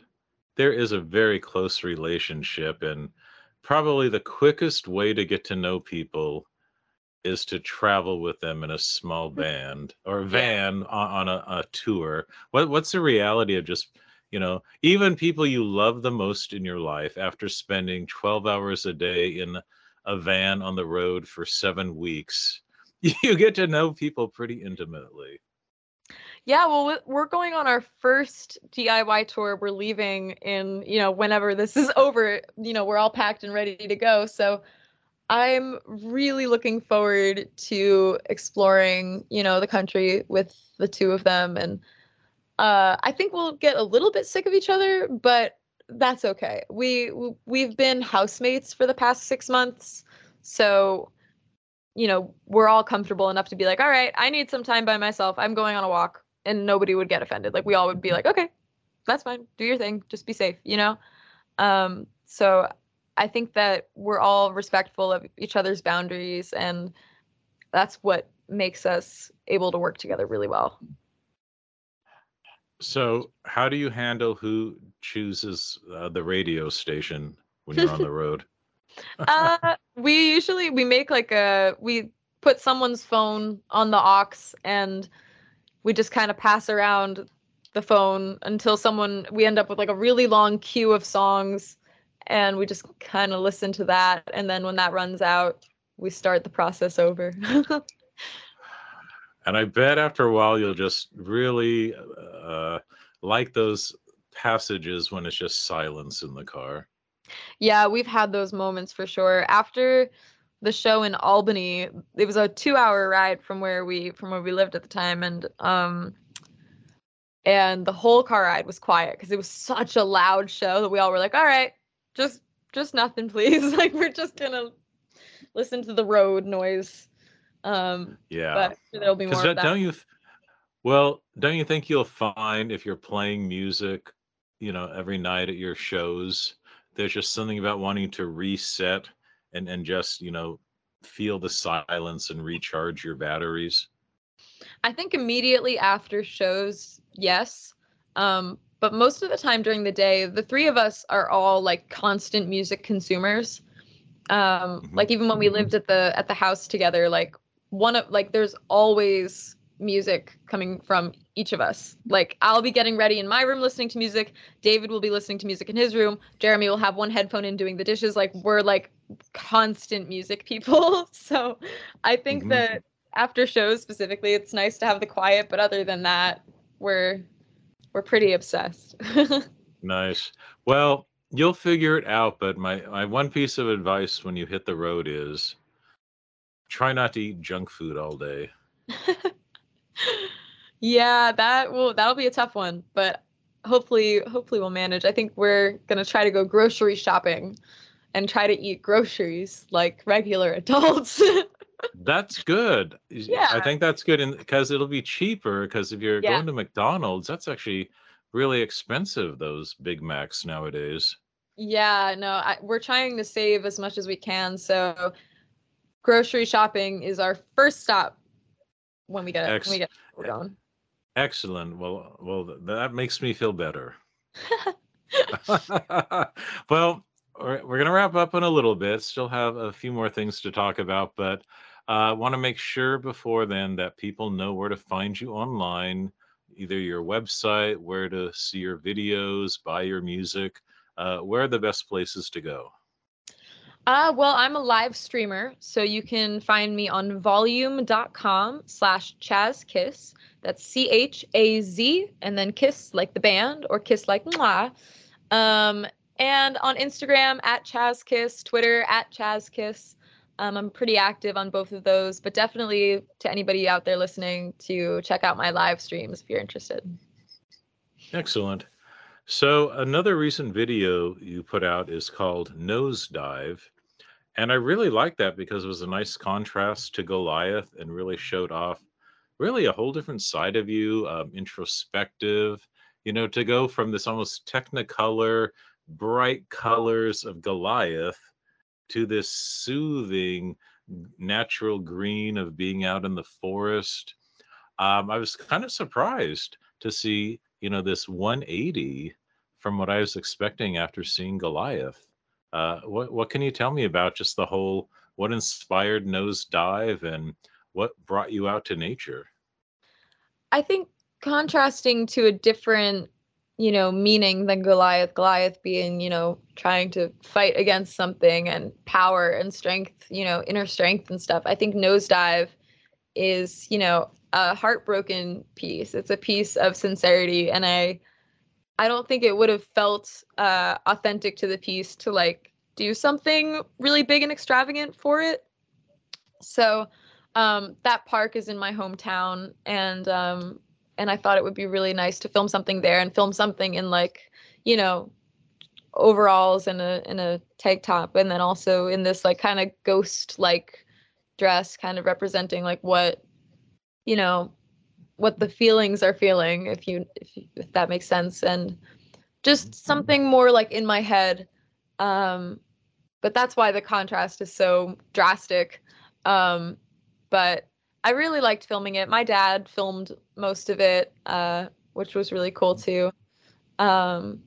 [0.56, 3.10] there is a very close relationship and
[3.62, 6.46] probably the quickest way to get to know people
[7.24, 9.36] is to travel with them in a small Mm.
[9.36, 12.28] band or van on, on a, a tour.
[12.52, 13.98] What what's the reality of just
[14.36, 18.86] you know even people you love the most in your life after spending 12 hours
[18.86, 19.56] a day in
[20.06, 22.62] a van on the road for seven weeks
[23.24, 25.40] you get to know people pretty intimately
[26.44, 29.56] Yeah, well, we- we're going on our first DIY tour.
[29.56, 33.54] We're leaving in, you know, whenever this is over, you know, we're all packed and
[33.54, 34.26] ready to go.
[34.26, 34.62] So
[35.30, 41.58] I'm really looking forward to exploring, you know, the country with the two of them.
[41.58, 41.80] And
[42.60, 45.58] uh, I think we'll get a little bit sick of each other, but
[45.90, 46.64] that's okay.
[46.70, 47.12] We
[47.46, 50.04] we've been housemates for the past six months,
[50.42, 51.12] so
[51.96, 54.86] you know, we're all comfortable enough to be like, all right, I need some time
[54.86, 55.40] by myself.
[55.40, 56.22] I'm going on a walk.
[56.48, 57.56] And nobody would get offended.
[57.56, 58.52] Like we all would be like, okay,
[59.08, 59.48] that's fine.
[59.58, 60.04] Do your thing.
[60.10, 60.98] Just be safe, you know?
[61.58, 62.70] Um, so
[63.18, 66.94] I think that we're all respectful of each other's boundaries and
[67.72, 70.78] that's what makes us able to work together really well.
[72.82, 77.36] So how do you handle who chooses uh, the radio station
[77.66, 78.46] when you're on the road?
[79.20, 82.10] Uh, we usually we make like a we
[82.42, 85.10] put someone's phone on the aux and
[85.84, 87.28] we just kind of pass around
[87.74, 91.78] the phone until someone we end up with like a really long queue of songs
[92.28, 94.24] and we just kind of listen to that.
[94.34, 95.66] And then when that runs out
[95.98, 97.34] we start the process over
[99.46, 102.80] And I bet after a while you'll just really uh,
[103.22, 103.96] like those
[104.34, 106.88] passages when it's just silence in the car.
[107.60, 109.46] yeah we've had those moments for sure.
[109.48, 110.10] After
[110.62, 114.42] the show in albany it was a two hour ride from where we from where
[114.42, 116.14] we lived at the time and um
[117.46, 120.90] and the whole car ride was quiet because it was such a loud show that
[120.90, 121.74] we all were like all right
[122.16, 122.42] just
[122.76, 123.74] just nothing please.
[123.74, 124.70] Like we're just gonna
[125.56, 127.08] listen to the road noise
[127.66, 128.54] um Yeah.
[128.54, 129.94] but there'll be more that don't you,
[130.84, 134.12] well, don't you think you'll find if you're playing music,
[134.60, 136.56] you know, every night at your shows,
[136.96, 139.10] there's just something about wanting to reset
[139.54, 140.60] and, and just, you know,
[141.04, 143.88] feel the silence and recharge your batteries?
[144.84, 147.74] I think immediately after shows, yes.
[148.16, 151.62] Um, but most of the time during the day, the three of us are all
[151.62, 153.62] like constant music consumers.
[154.30, 154.96] Um, Mhm.
[154.96, 157.36] like even when we lived at the at the house together, like
[157.78, 161.98] one of like there's always music coming from each of us.
[162.08, 165.38] Like I'll be getting ready in my room listening to music, David will be listening
[165.40, 168.16] to music in his room, Jeremy will have one headphone in doing the dishes.
[168.16, 168.92] Like we're like
[169.34, 171.10] constant music people.
[171.12, 171.58] so
[172.04, 172.50] I think Mhm.
[172.50, 172.84] that
[173.16, 176.42] after shows specifically, it's nice to have the quiet, but other than that,
[176.80, 177.22] we're
[177.94, 178.96] we're pretty obsessed.
[179.82, 180.32] Nice.
[180.66, 184.66] Well, you'll figure it out, but my, my one piece of advice when you hit
[184.66, 185.56] the road is
[186.70, 188.50] try not to eat junk food all day.
[190.80, 193.24] yeah, that will that'll be a tough one, but
[193.66, 195.06] hopefully hopefully we'll manage.
[195.06, 197.58] I think we're going to try to go grocery shopping
[198.14, 201.22] and try to eat groceries like regular adults.
[202.04, 202.98] That's good.
[203.10, 205.64] Is- I think that's good because it'll be cheaper.
[205.68, 206.32] Because if you're Yeah.
[206.36, 207.90] going to McDonald's, that's actually
[208.32, 209.38] really expensive.
[209.38, 211.16] Those Big Macs nowadays.
[211.58, 215.12] yeah, no, I, we're trying to save as much as we can, so
[216.06, 218.18] grocery shopping is our first stop
[219.08, 220.56] when we get Ex- when we get we're going.
[221.16, 221.78] Excellent.
[221.78, 223.96] Well, well, that makes me feel better.
[226.70, 227.04] well,
[227.40, 229.02] we're, we're going to wrap up in a little bit.
[229.02, 231.44] Still have a few more things to talk about, but
[231.88, 235.34] I uh, want to make sure before then that people know where to find you
[235.34, 236.12] online,
[236.56, 240.62] either your website, where to see your videos, buy your music.
[240.98, 242.72] Uh, where are the best places to go?
[243.88, 250.14] Uh, well, I'm a live streamer, so you can find me on volume.com slash chazkiss.
[250.42, 254.72] That's C H A Z and then kiss like the band or kiss like mwah.
[255.30, 255.86] Um,
[256.18, 259.96] and on Instagram at chazkiss, Twitter at chazkiss.
[260.40, 264.54] Um, I'm pretty active on both of those, but definitely to anybody out there listening
[264.60, 266.82] to check out my live streams if you're interested.
[268.14, 268.66] Excellent.
[269.28, 273.60] So another recent video you put out is called Nosedive.
[274.38, 278.18] And I really liked that because it was a nice contrast to Goliath and really
[278.18, 278.84] showed off
[279.40, 282.68] really a whole different side of you, um, introspective,
[283.06, 285.50] you know, to go from this almost technicolor,
[285.88, 288.20] bright colors of Goliath
[288.90, 290.56] to this soothing,
[291.18, 294.16] natural green of being out in the forest.
[294.80, 299.16] Um, I was kind of surprised to see, you know, this 180
[299.60, 302.06] from what I was expecting after seeing Goliath.
[302.56, 307.36] Uh, what what can you tell me about just the whole what inspired Nosedive and
[307.74, 309.26] what brought you out to nature?
[310.54, 310.88] I think
[311.22, 313.10] contrasting to a different,
[313.58, 318.72] you know, meaning than Goliath, Goliath being, you know, trying to fight against something and
[318.86, 321.44] power and strength, you know, inner strength and stuff.
[321.46, 322.48] I think Nosedive
[323.16, 325.94] is, you know, a heartbroken piece.
[325.94, 328.00] It's a piece of sincerity and I
[328.78, 332.94] I don't think it would have felt uh authentic to the piece to like do
[332.94, 335.44] something really big and extravagant for it.
[336.42, 336.88] So
[337.36, 340.60] um, that park is in my hometown, and um,
[340.98, 343.74] and I thought it would be really nice to film something there and film something
[343.74, 344.32] in like,
[344.64, 345.12] you know,
[345.94, 349.70] overalls and a in a tank top, and then also in this like kind of
[349.84, 350.86] ghost like
[351.38, 353.22] dress, kind of representing like what,
[354.06, 354.52] you know,
[355.18, 358.78] what the feelings are feeling, if you if, you, if that makes sense, and
[359.44, 359.74] just mm-hmm.
[359.74, 361.48] something more like in my head.
[362.00, 362.60] Um,
[363.22, 365.82] but that's why the contrast is so drastic.
[366.26, 366.78] Um,
[367.30, 367.68] but
[368.04, 369.10] I really liked filming it.
[369.10, 373.12] My dad filmed most of it, uh, which was really cool too.
[373.80, 374.42] Um,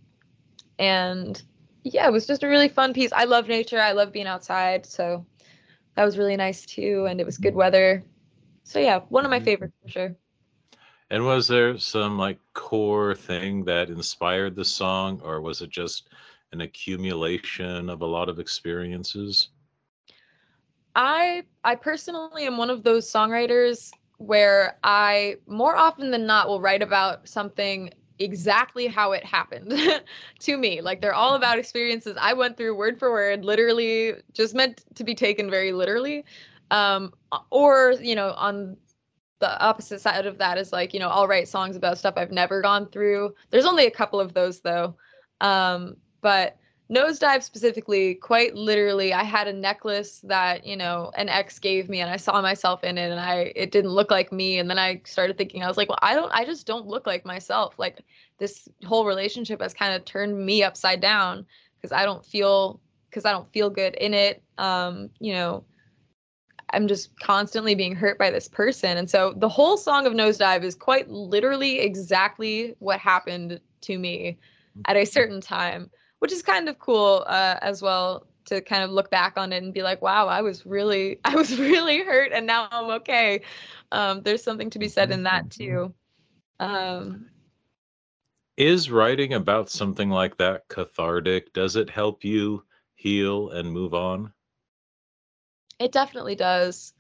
[0.79, 1.43] and
[1.83, 3.13] yeah, it was just a really fun piece.
[3.13, 3.81] I love nature.
[3.81, 5.27] I love being outside, so
[5.97, 7.07] that was really nice too.
[7.09, 8.05] And it was good weather.
[8.63, 9.45] So yeah, one of my mm-hmm.
[9.45, 10.17] favorites for sure.
[11.11, 16.11] And was there some like core thing that inspired the song, or was it just
[16.53, 19.49] an accumulation of a lot of experiences?
[20.95, 26.61] I I personally am one of those songwriters where I more often than not will
[26.61, 29.73] write about something exactly how it happened
[30.41, 30.81] to me.
[30.81, 35.05] Like they're all about experiences I went through word for word, literally just meant to
[35.05, 36.25] be taken very literally.
[36.71, 37.15] Um,
[37.51, 38.77] or, you know, on
[39.41, 42.33] the opposite side of that is like, you know, I'll write songs about stuff I've
[42.33, 43.35] never gone through.
[43.51, 44.97] There's only a couple of those though.
[45.41, 46.59] Um, but
[46.91, 52.01] nosedive specifically quite literally i had a necklace that you know an ex gave me
[52.01, 54.79] and i saw myself in it and i it didn't look like me and then
[54.79, 57.79] i started thinking i was like well i don't i just don't look like myself
[57.79, 58.03] like
[58.39, 61.45] this whole relationship has kind of turned me upside down
[61.77, 62.81] because i don't feel
[63.11, 65.63] because i don't feel good in it um you know
[66.73, 70.63] i'm just constantly being hurt by this person and so the whole song of nosedive
[70.63, 74.39] is quite literally exactly what happened to me
[74.87, 75.91] at a certain time
[76.21, 79.63] which is kind of cool uh, as well to kind of look back on it
[79.63, 83.43] and be like, wow, I was really, I was really hurt, and now I'm okay.
[83.93, 85.95] Um, there's something to be said in that too.
[86.61, 87.27] Um,
[88.57, 91.53] is writing about something like that cathartic?
[91.53, 92.65] Does it help you
[92.97, 94.33] heal and move on?
[95.79, 96.93] It definitely does.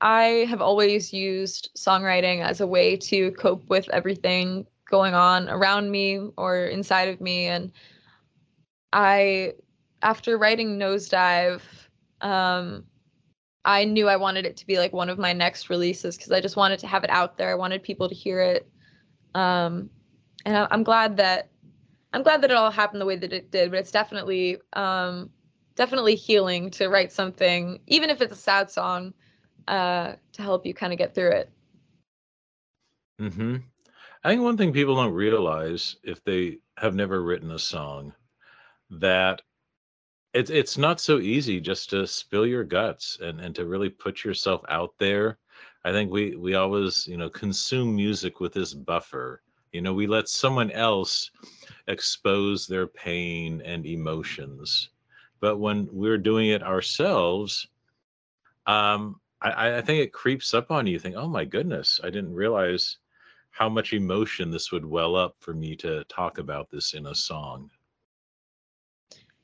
[0.00, 5.90] I have always used songwriting as a way to cope with everything going on around
[5.90, 7.72] me or inside of me and
[8.92, 9.54] I
[10.02, 11.62] after writing Nosedive,
[12.20, 12.84] um,
[13.64, 16.40] I knew I wanted it to be like one of my next releases because I
[16.40, 17.50] just wanted to have it out there.
[17.50, 18.68] I wanted people to hear it,
[19.34, 19.90] um,
[20.46, 21.50] and I, am glad that
[22.12, 23.70] I'm glad that it all happened the way that it did.
[23.70, 25.30] But it's definitely um,
[25.78, 29.14] definitely healing to write something, even if it's a sad song,
[29.68, 31.50] uh, to help you kind of get through it.
[33.18, 33.56] Hmm.
[34.24, 38.12] I think one thing people don't realize if they have never written a song
[38.90, 39.40] that
[40.34, 44.24] it's it's not so easy just to spill your guts and and to really put
[44.24, 45.38] yourself out there.
[45.84, 49.42] I think we we always, you know, consume music with this buffer.
[49.72, 51.30] You know, we let someone else
[51.86, 54.90] expose their pain and emotions.
[55.40, 57.68] But when we're doing it ourselves,
[58.66, 60.94] um, I, I think it creeps up on you.
[60.94, 60.98] you.
[60.98, 62.98] Think, oh my goodness, I didn't realize
[63.50, 67.14] how much emotion this would well up for me to talk about this in a
[67.14, 67.70] song.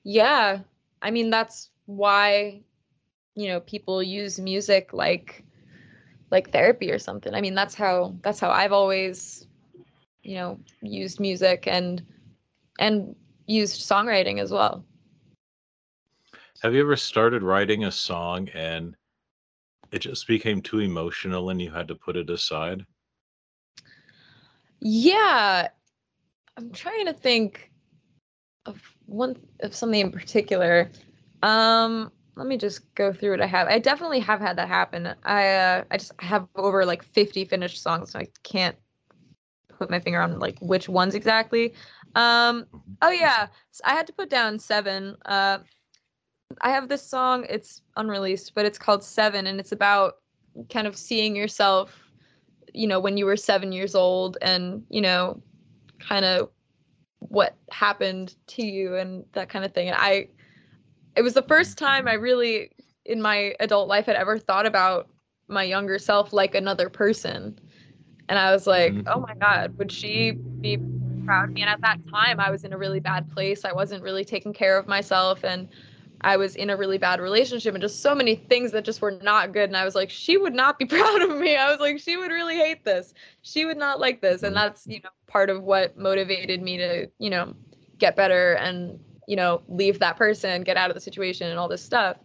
[0.03, 0.61] Yeah.
[1.03, 2.63] I mean, that's why,
[3.35, 5.45] you know, people use music like
[6.31, 7.35] like therapy or something.
[7.35, 9.47] I mean, that's how that's how I've always,
[10.23, 12.03] you know, used music and
[12.79, 13.15] and
[13.47, 14.85] used songwriting as well.
[16.65, 18.97] Have you ever started writing a song and
[19.93, 22.87] it just became too emotional and you had to put it aside?
[24.81, 25.69] Yeah.
[26.57, 27.71] I'm trying to think
[28.65, 30.91] of one of something in particular.
[31.43, 33.69] Um, let me just go through what I have.
[33.69, 35.15] I definitely have had that happen.
[35.23, 38.77] I uh, I just have over like 50 finished songs, so I can't
[39.69, 41.75] put my finger on like which ones exactly.
[42.15, 42.65] Um,
[43.03, 45.15] oh yeah, so I had to put down seven.
[45.27, 45.59] Uh,
[46.61, 47.47] I have this song.
[47.49, 50.15] It's unreleased, but it's called Seven, and it's about
[50.71, 51.99] kind of seeing yourself,
[52.73, 55.43] you know, when you were seven years old, and you know,
[55.99, 56.51] kind of
[57.21, 59.89] what happened to you and that kind of thing.
[59.89, 60.29] And I,
[61.17, 62.71] it was the first time I really,
[63.05, 65.09] in my adult life, had ever thought about
[65.49, 67.59] my younger self like another person.
[68.29, 69.09] And I was like, mm-hmm.
[69.09, 70.79] oh my God, would she be
[71.25, 71.63] proud of me?
[71.63, 73.65] And at that time, I was in a really bad place.
[73.65, 75.45] I wasn't really taking care of myself.
[75.45, 75.69] And
[76.25, 79.11] I was in a really bad relationship and just so many things that just were
[79.23, 79.69] not good.
[79.69, 81.55] And I was like, she would not be proud of me.
[81.55, 83.13] I was like, she would really hate this.
[83.43, 84.43] She would not like this.
[84.43, 84.65] And mm-hmm.
[84.65, 87.55] that's, you know, part of what motivated me to, you know,
[87.99, 88.99] get better and,
[89.29, 92.17] you know, leave that person, get out of the situation and all this stuff.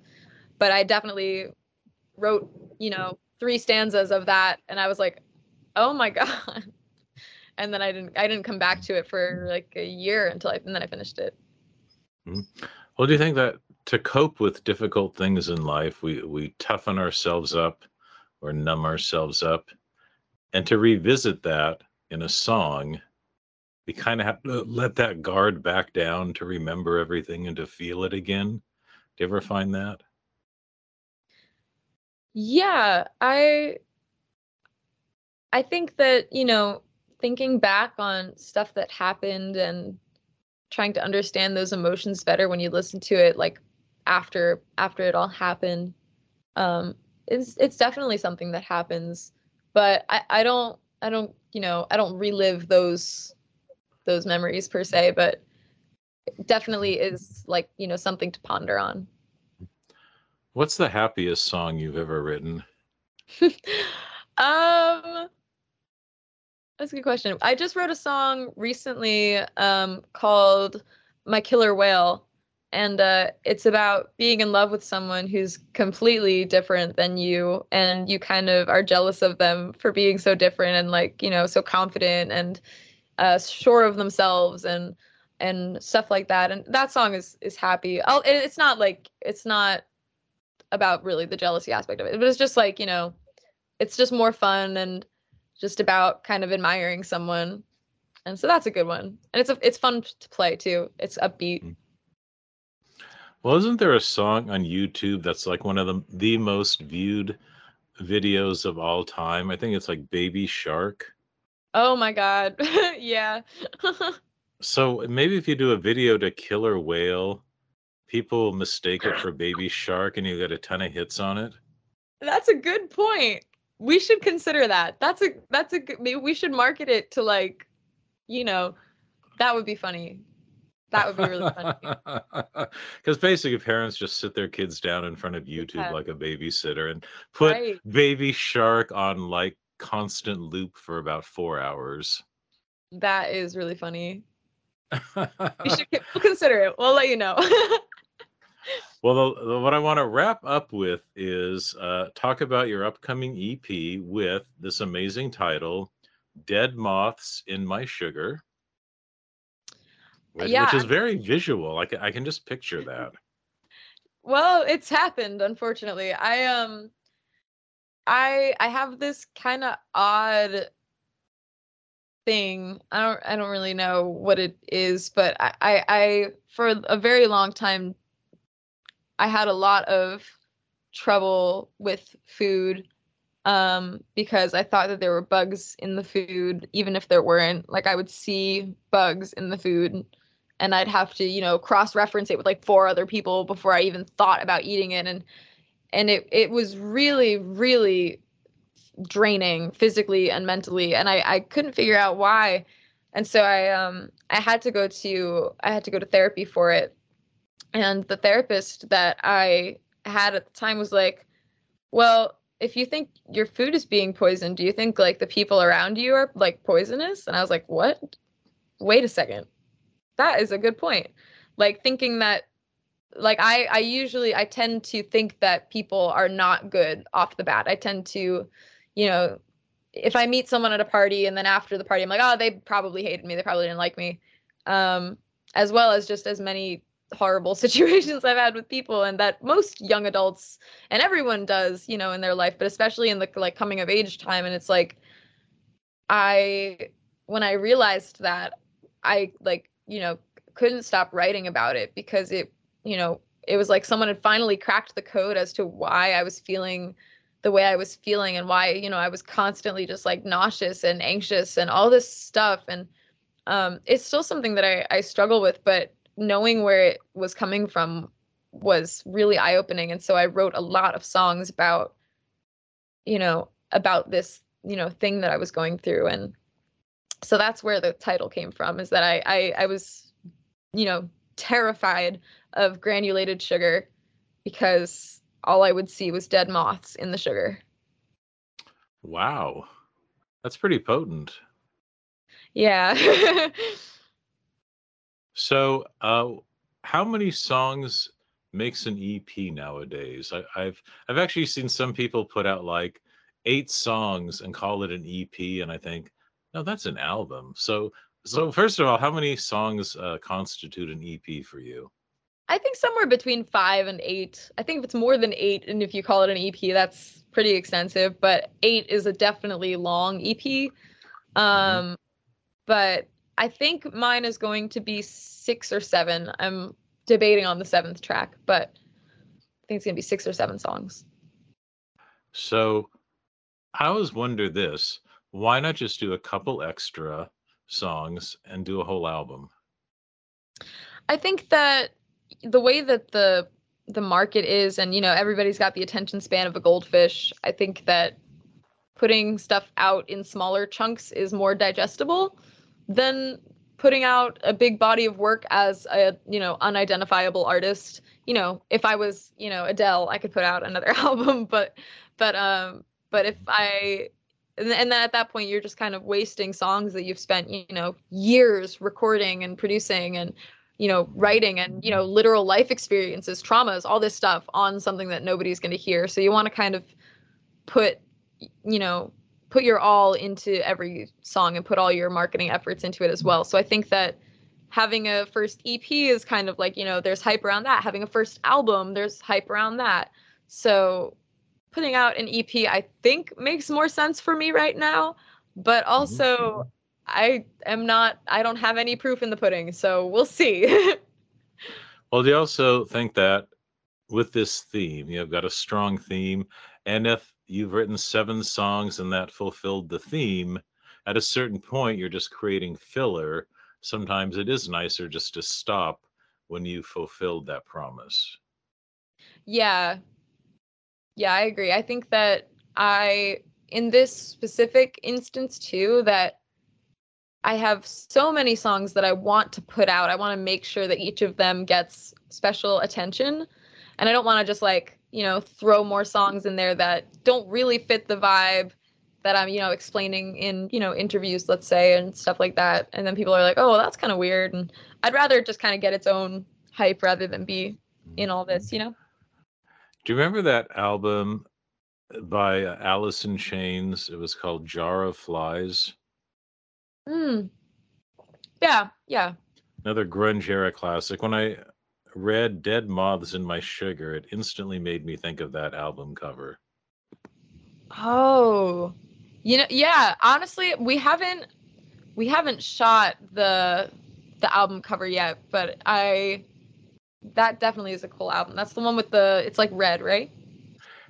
[0.60, 1.47] But I definitely
[2.16, 4.62] wrote, you know, three stanzas of that.
[4.70, 5.22] And I was like,
[5.76, 6.64] oh my God.
[7.58, 10.52] And then I didn't, I didn't come back to it for like a year until
[10.52, 11.36] I, and then I finished it.
[12.26, 12.66] Mm-hmm.
[12.97, 13.56] Well, do you think that
[13.90, 17.84] to cope with difficult things in life, we we toughen ourselves up
[18.40, 19.70] or numb ourselves up,
[20.54, 21.82] and to revisit that
[22.12, 23.02] in a song,
[23.88, 27.66] we kind of have to let that guard back down to remember everything and to
[27.66, 28.62] feel it again.
[29.18, 30.04] Do you ever find that?
[32.36, 33.78] Yeah, I
[35.52, 36.84] I think that, you know,
[37.20, 39.98] thinking back on stuff that happened and
[40.70, 43.60] trying to understand those emotions better when you listen to it like
[44.10, 45.93] after after it all happened.
[46.55, 46.95] Um
[47.30, 49.32] it's it's definitely something that happens
[49.74, 53.34] but i i don't i don't you know i don't relive those
[54.05, 55.43] those memories per se but
[56.45, 59.07] definitely is like you know something to ponder on.
[60.53, 62.64] What's the happiest song you've ever written?
[64.38, 65.28] Um
[66.78, 67.38] that's a good question.
[67.41, 70.82] I just wrote a song recently um called
[71.26, 72.26] my killer whale
[72.72, 78.09] and uh, it's about being in love with someone who's completely different than you and
[78.09, 81.45] you kind of are jealous of them for being so different and like you know
[81.47, 82.61] so confident and
[83.17, 84.95] uh, sure of themselves and
[85.39, 86.51] and stuff like that.
[86.51, 88.01] And that song is is happy.
[88.01, 89.84] I'll, it's not like it's not
[90.72, 93.11] about really the jealousy aspect of it but it's just like you know
[93.80, 95.03] it's just more fun and
[95.59, 97.63] just about kind of admiring someone.
[98.26, 99.17] And so that's a good one.
[99.34, 100.89] And it's a, it's fun to play too.
[100.99, 101.63] It's upbeat.
[101.63, 101.72] Mm-hmm.
[103.42, 107.38] Well, isn't there a song on YouTube that's like one of the the most viewed
[108.02, 109.50] videos of all time?
[109.50, 111.06] I think it's like Baby Shark.
[111.74, 112.56] Oh my god.
[112.98, 113.42] yeah.
[114.62, 117.42] So maybe if you do a video to Killer Whale,
[118.08, 121.54] people mistake it for Baby Shark and you get a ton of hits on it.
[122.20, 123.46] That's a good point.
[123.78, 125.00] We should consider that.
[125.00, 127.68] That's a that's a maybe we should market it to like,
[128.28, 128.76] you know,
[129.38, 130.20] that would be funny.
[130.92, 132.68] That would be really funny.
[132.98, 135.92] Because basically, parents just sit their kids down in front of YouTube yeah.
[135.92, 137.80] like a babysitter and put right.
[137.88, 142.22] Baby Shark on like constant loop for about four hours.
[142.92, 144.24] That is really funny.
[145.16, 146.76] we should we'll consider it.
[146.78, 147.36] We'll let you know.
[149.04, 152.86] well, the, the, what I want to wrap up with is uh, talk about your
[152.86, 155.92] upcoming EP with this amazing title,
[156.46, 158.42] Dead Moths in My Sugar
[160.34, 161.78] which, yeah, which is very visual.
[161.78, 163.14] I can, I can just picture that.
[164.24, 166.14] Well, it's happened, unfortunately.
[166.14, 166.92] I um
[168.08, 170.70] I I have this kind of odd
[172.26, 172.80] thing.
[172.92, 176.98] I don't I don't really know what it is, but I, I I for a
[176.98, 177.96] very long time
[179.18, 180.24] I had a lot of
[180.94, 182.88] trouble with food
[183.46, 187.70] um because I thought that there were bugs in the food even if there weren't.
[187.70, 190.06] Like I would see bugs in the food
[190.60, 193.74] and I'd have to, you know, cross reference it with like four other people before
[193.74, 195.24] I even thought about eating it and
[195.91, 198.20] and it it was really really
[199.01, 202.66] draining physically and mentally and I I couldn't figure out why.
[203.14, 206.45] And so I um I had to go to I had to go to therapy
[206.45, 206.95] for it.
[207.74, 211.26] And the therapist that I had at the time was like,
[211.91, 215.62] "Well, if you think your food is being poisoned, do you think like the people
[215.62, 218.16] around you are like poisonous?" And I was like, "What?
[218.80, 219.45] Wait a second
[220.20, 221.07] that is a good point.
[221.57, 222.43] Like thinking that
[223.15, 227.43] like I I usually I tend to think that people are not good off the
[227.43, 227.67] bat.
[227.67, 228.47] I tend to,
[228.95, 229.39] you know,
[229.93, 232.38] if I meet someone at a party and then after the party I'm like, "Oh,
[232.38, 233.36] they probably hated me.
[233.36, 234.20] They probably didn't like me."
[234.67, 235.17] Um
[235.55, 239.82] as well as just as many horrible situations I've had with people and that most
[239.82, 240.59] young adults
[240.91, 243.89] and everyone does, you know, in their life, but especially in the like coming of
[243.89, 244.97] age time and it's like
[246.09, 246.89] I
[247.26, 248.53] when I realized that
[249.03, 250.18] I like you know,
[250.54, 254.56] couldn't stop writing about it because it, you know, it was like someone had finally
[254.56, 256.96] cracked the code as to why I was feeling
[257.42, 260.84] the way I was feeling and why, you know, I was constantly just like nauseous
[260.84, 262.62] and anxious and all this stuff.
[262.68, 262.88] And
[263.48, 267.66] um, it's still something that I, I struggle with, but knowing where it was coming
[267.66, 268.12] from
[268.52, 269.92] was really eye opening.
[269.92, 271.96] And so I wrote a lot of songs about,
[273.06, 276.08] you know, about this, you know, thing that I was going through.
[276.08, 276.34] And
[277.22, 280.11] so that's where the title came from is that I, I, I was,
[280.74, 282.20] you know, terrified
[282.53, 283.88] of granulated sugar
[284.43, 287.59] because all I would see was dead moths in the sugar.
[289.03, 289.65] Wow.
[290.43, 291.34] That's pretty potent.
[292.53, 292.95] Yeah.
[295.34, 296.30] so, uh,
[296.84, 298.09] how many songs
[298.53, 300.34] makes an EP nowadays?
[300.34, 303.01] I, I've I've actually seen some people put out like
[303.45, 306.11] eight songs and call it an EP, and I think,
[306.54, 307.54] no, that's an album.
[307.56, 307.91] So,
[308.26, 311.89] so first of all, how many songs uh, constitute an EP for you?
[312.47, 314.50] I think somewhere between five and eight.
[314.58, 317.24] I think if it's more than eight, and if you call it an EP, that's
[317.32, 318.20] pretty extensive.
[318.20, 320.38] But eight is a definitely long EP.
[320.38, 321.39] Mm-hmm.
[321.39, 321.93] Um, mm-hmm.
[322.66, 326.32] But I think mine is going to be six or seven.
[326.39, 326.74] I'm
[327.06, 328.74] debating on the seventh track, but
[329.38, 331.06] I think it's gonna be six or seven songs.
[332.32, 332.89] So
[333.74, 335.00] I always wonder this:
[335.32, 337.30] why not just do a couple extra
[337.68, 339.50] songs and do a whole album?
[341.08, 341.90] I think that
[342.44, 343.48] the way that the
[343.88, 347.52] the market is and you know everybody's got the attention span of a goldfish i
[347.52, 348.18] think that
[348.96, 352.38] putting stuff out in smaller chunks is more digestible
[352.88, 353.40] than
[353.78, 358.62] putting out a big body of work as a you know unidentifiable artist you know
[358.70, 361.76] if i was you know adele i could put out another album but
[362.18, 364.08] but um but if i
[364.60, 367.49] and, and then at that point you're just kind of wasting songs that you've spent
[367.49, 370.34] you know years recording and producing and
[370.80, 375.10] you know, writing and, you know, literal life experiences, traumas, all this stuff on something
[375.10, 376.07] that nobody's going to hear.
[376.07, 376.84] So you want to kind of
[377.66, 377.99] put,
[378.64, 379.12] you know,
[379.49, 383.26] put your all into every song and put all your marketing efforts into it as
[383.26, 383.43] well.
[383.43, 384.18] So I think that
[384.70, 387.84] having a first EP is kind of like, you know, there's hype around that.
[387.84, 390.12] Having a first album, there's hype around that.
[390.47, 391.18] So
[391.72, 395.15] putting out an EP, I think makes more sense for me right now.
[395.55, 395.93] But mm-hmm.
[395.93, 396.72] also,
[397.07, 400.65] I am not I don't have any proof in the pudding, so we'll see.
[402.11, 403.47] well, do you also think that
[404.09, 406.45] with this theme, you've got a strong theme,
[406.86, 410.59] and if you've written seven songs and that fulfilled the theme,
[411.05, 413.47] at a certain point you're just creating filler.
[413.82, 416.01] Sometimes it is nicer just to stop
[416.47, 418.38] when you fulfilled that promise.
[419.45, 419.97] Yeah.
[421.20, 421.74] Yeah, I agree.
[421.74, 422.47] I think that
[422.78, 426.39] I in this specific instance too that
[427.43, 430.09] I have so many songs that I want to put out.
[430.09, 433.45] I want to make sure that each of them gets special attention.
[433.97, 437.03] And I don't want to just like, you know, throw more songs in there that
[437.26, 438.72] don't really fit the vibe
[439.24, 442.88] that I'm, you know, explaining in, you know, interviews, let's say, and stuff like that.
[442.93, 444.53] And then people are like, oh, that's kind of weird.
[444.53, 444.72] And
[445.03, 447.78] I'd rather just kind of get its own hype rather than be
[448.15, 448.95] in all this, you know?
[450.06, 451.45] Do you remember that album
[452.24, 454.10] by Alice in Chains?
[454.10, 455.93] It was called Jar of Flies.
[457.08, 457.50] Mm.
[458.62, 459.34] Yeah, yeah.
[459.84, 461.22] Another grunge era classic.
[461.22, 461.58] When I
[462.16, 466.60] read Dead Moths in My Sugar, it instantly made me think of that album cover.
[467.91, 468.93] Oh.
[469.43, 471.47] You know, yeah, honestly, we haven't
[472.16, 473.89] we haven't shot the
[474.41, 476.43] the album cover yet, but I
[477.36, 478.55] that definitely is a cool album.
[478.55, 480.32] That's the one with the it's like red, right?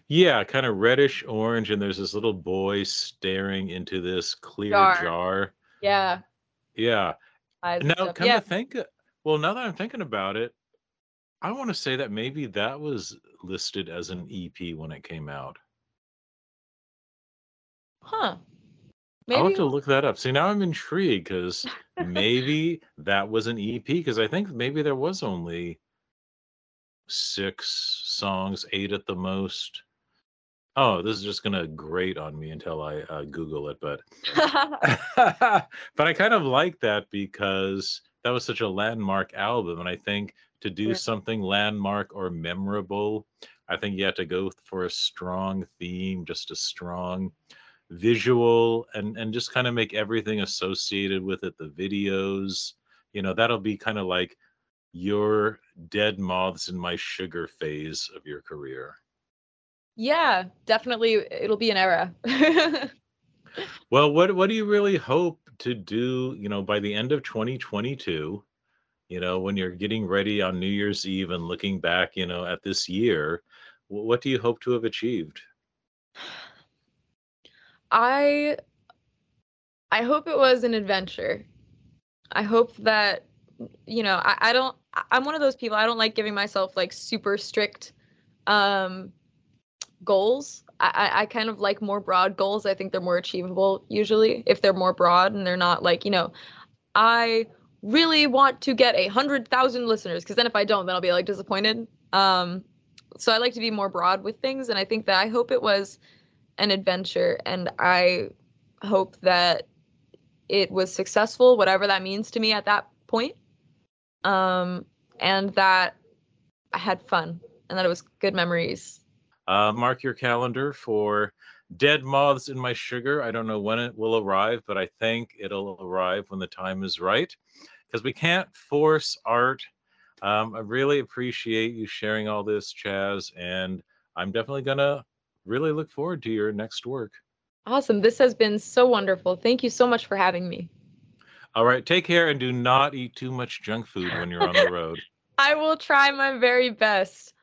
[0.07, 5.01] Yeah, kind of reddish orange, and there's this little boy staring into this clear jar.
[5.01, 5.53] jar.
[5.81, 6.19] Yeah.
[6.75, 7.13] Yeah.
[7.63, 8.39] Now, come yeah.
[8.39, 8.75] to think,
[9.23, 10.53] well, now that I'm thinking about it,
[11.41, 15.29] I want to say that maybe that was listed as an EP when it came
[15.29, 15.57] out.
[18.01, 18.37] Huh.
[19.27, 19.39] Maybe.
[19.39, 20.17] I'll have to look that up.
[20.17, 21.65] See, now I'm intrigued because
[22.05, 25.79] maybe that was an EP because I think maybe there was only
[27.09, 29.83] six songs, eight at the most.
[30.75, 34.01] Oh, this is just gonna grate on me until I uh, Google it, but
[34.35, 39.95] but I kind of like that because that was such a landmark album, and I
[39.95, 40.93] think to do yeah.
[40.93, 43.25] something landmark or memorable,
[43.67, 47.31] I think you have to go for a strong theme, just a strong
[47.91, 51.57] visual, and and just kind of make everything associated with it.
[51.57, 52.73] The videos,
[53.13, 54.37] you know, that'll be kind of like
[54.91, 55.59] your
[55.89, 58.95] dead moths in my sugar phase of your career.
[59.95, 62.13] Yeah, definitely uh, it'll be an era.
[63.91, 67.23] well, what what do you really hope to do, you know, by the end of
[67.23, 68.43] 2022?
[69.09, 72.45] You know, when you're getting ready on New Year's Eve and looking back, you know,
[72.45, 73.41] at this year,
[73.87, 75.41] what do you hope to have achieved?
[77.91, 78.57] I
[79.91, 81.45] I hope it was an adventure.
[82.31, 83.25] I hope that
[83.85, 84.75] you know, I, I don't
[85.11, 87.93] I'm one of those people I don't like giving myself like super strict
[88.47, 89.11] um
[90.03, 90.63] goals.
[90.81, 92.65] I, I kind of like more broad goals.
[92.65, 96.11] I think they're more achievable usually if they're more broad and they're not like, you
[96.11, 96.31] know,
[96.95, 97.47] I
[97.81, 101.01] really want to get a hundred thousand listeners because then if I don't, then I'll
[101.01, 101.87] be like disappointed.
[102.13, 102.63] Um,
[103.17, 105.51] so I like to be more broad with things, and I think that I hope
[105.51, 105.99] it was
[106.57, 108.29] an adventure, and I
[108.81, 109.67] hope that
[110.47, 113.35] it was successful, whatever that means to me at that point,
[114.23, 114.85] um,
[115.19, 115.95] and that
[116.73, 117.39] I had fun,
[117.69, 119.01] and that it was good memories.
[119.47, 121.33] Uh, mark your calendar for
[121.77, 123.23] Dead Moths in My Sugar.
[123.23, 126.83] I don't know when it will arrive, but I think it'll arrive when the time
[126.83, 127.35] is right
[127.87, 129.61] because we can't force art.
[130.21, 133.81] Um, I really appreciate you sharing all this, Chaz, and
[134.15, 135.03] I'm definitely going to
[135.45, 137.13] really look forward to your next work.
[137.65, 138.01] Awesome.
[138.01, 139.35] This has been so wonderful.
[139.35, 140.69] Thank you so much for having me.
[141.55, 141.85] All right.
[141.85, 144.99] Take care and do not eat too much junk food when you're on the road.
[145.37, 147.33] I will try my very best.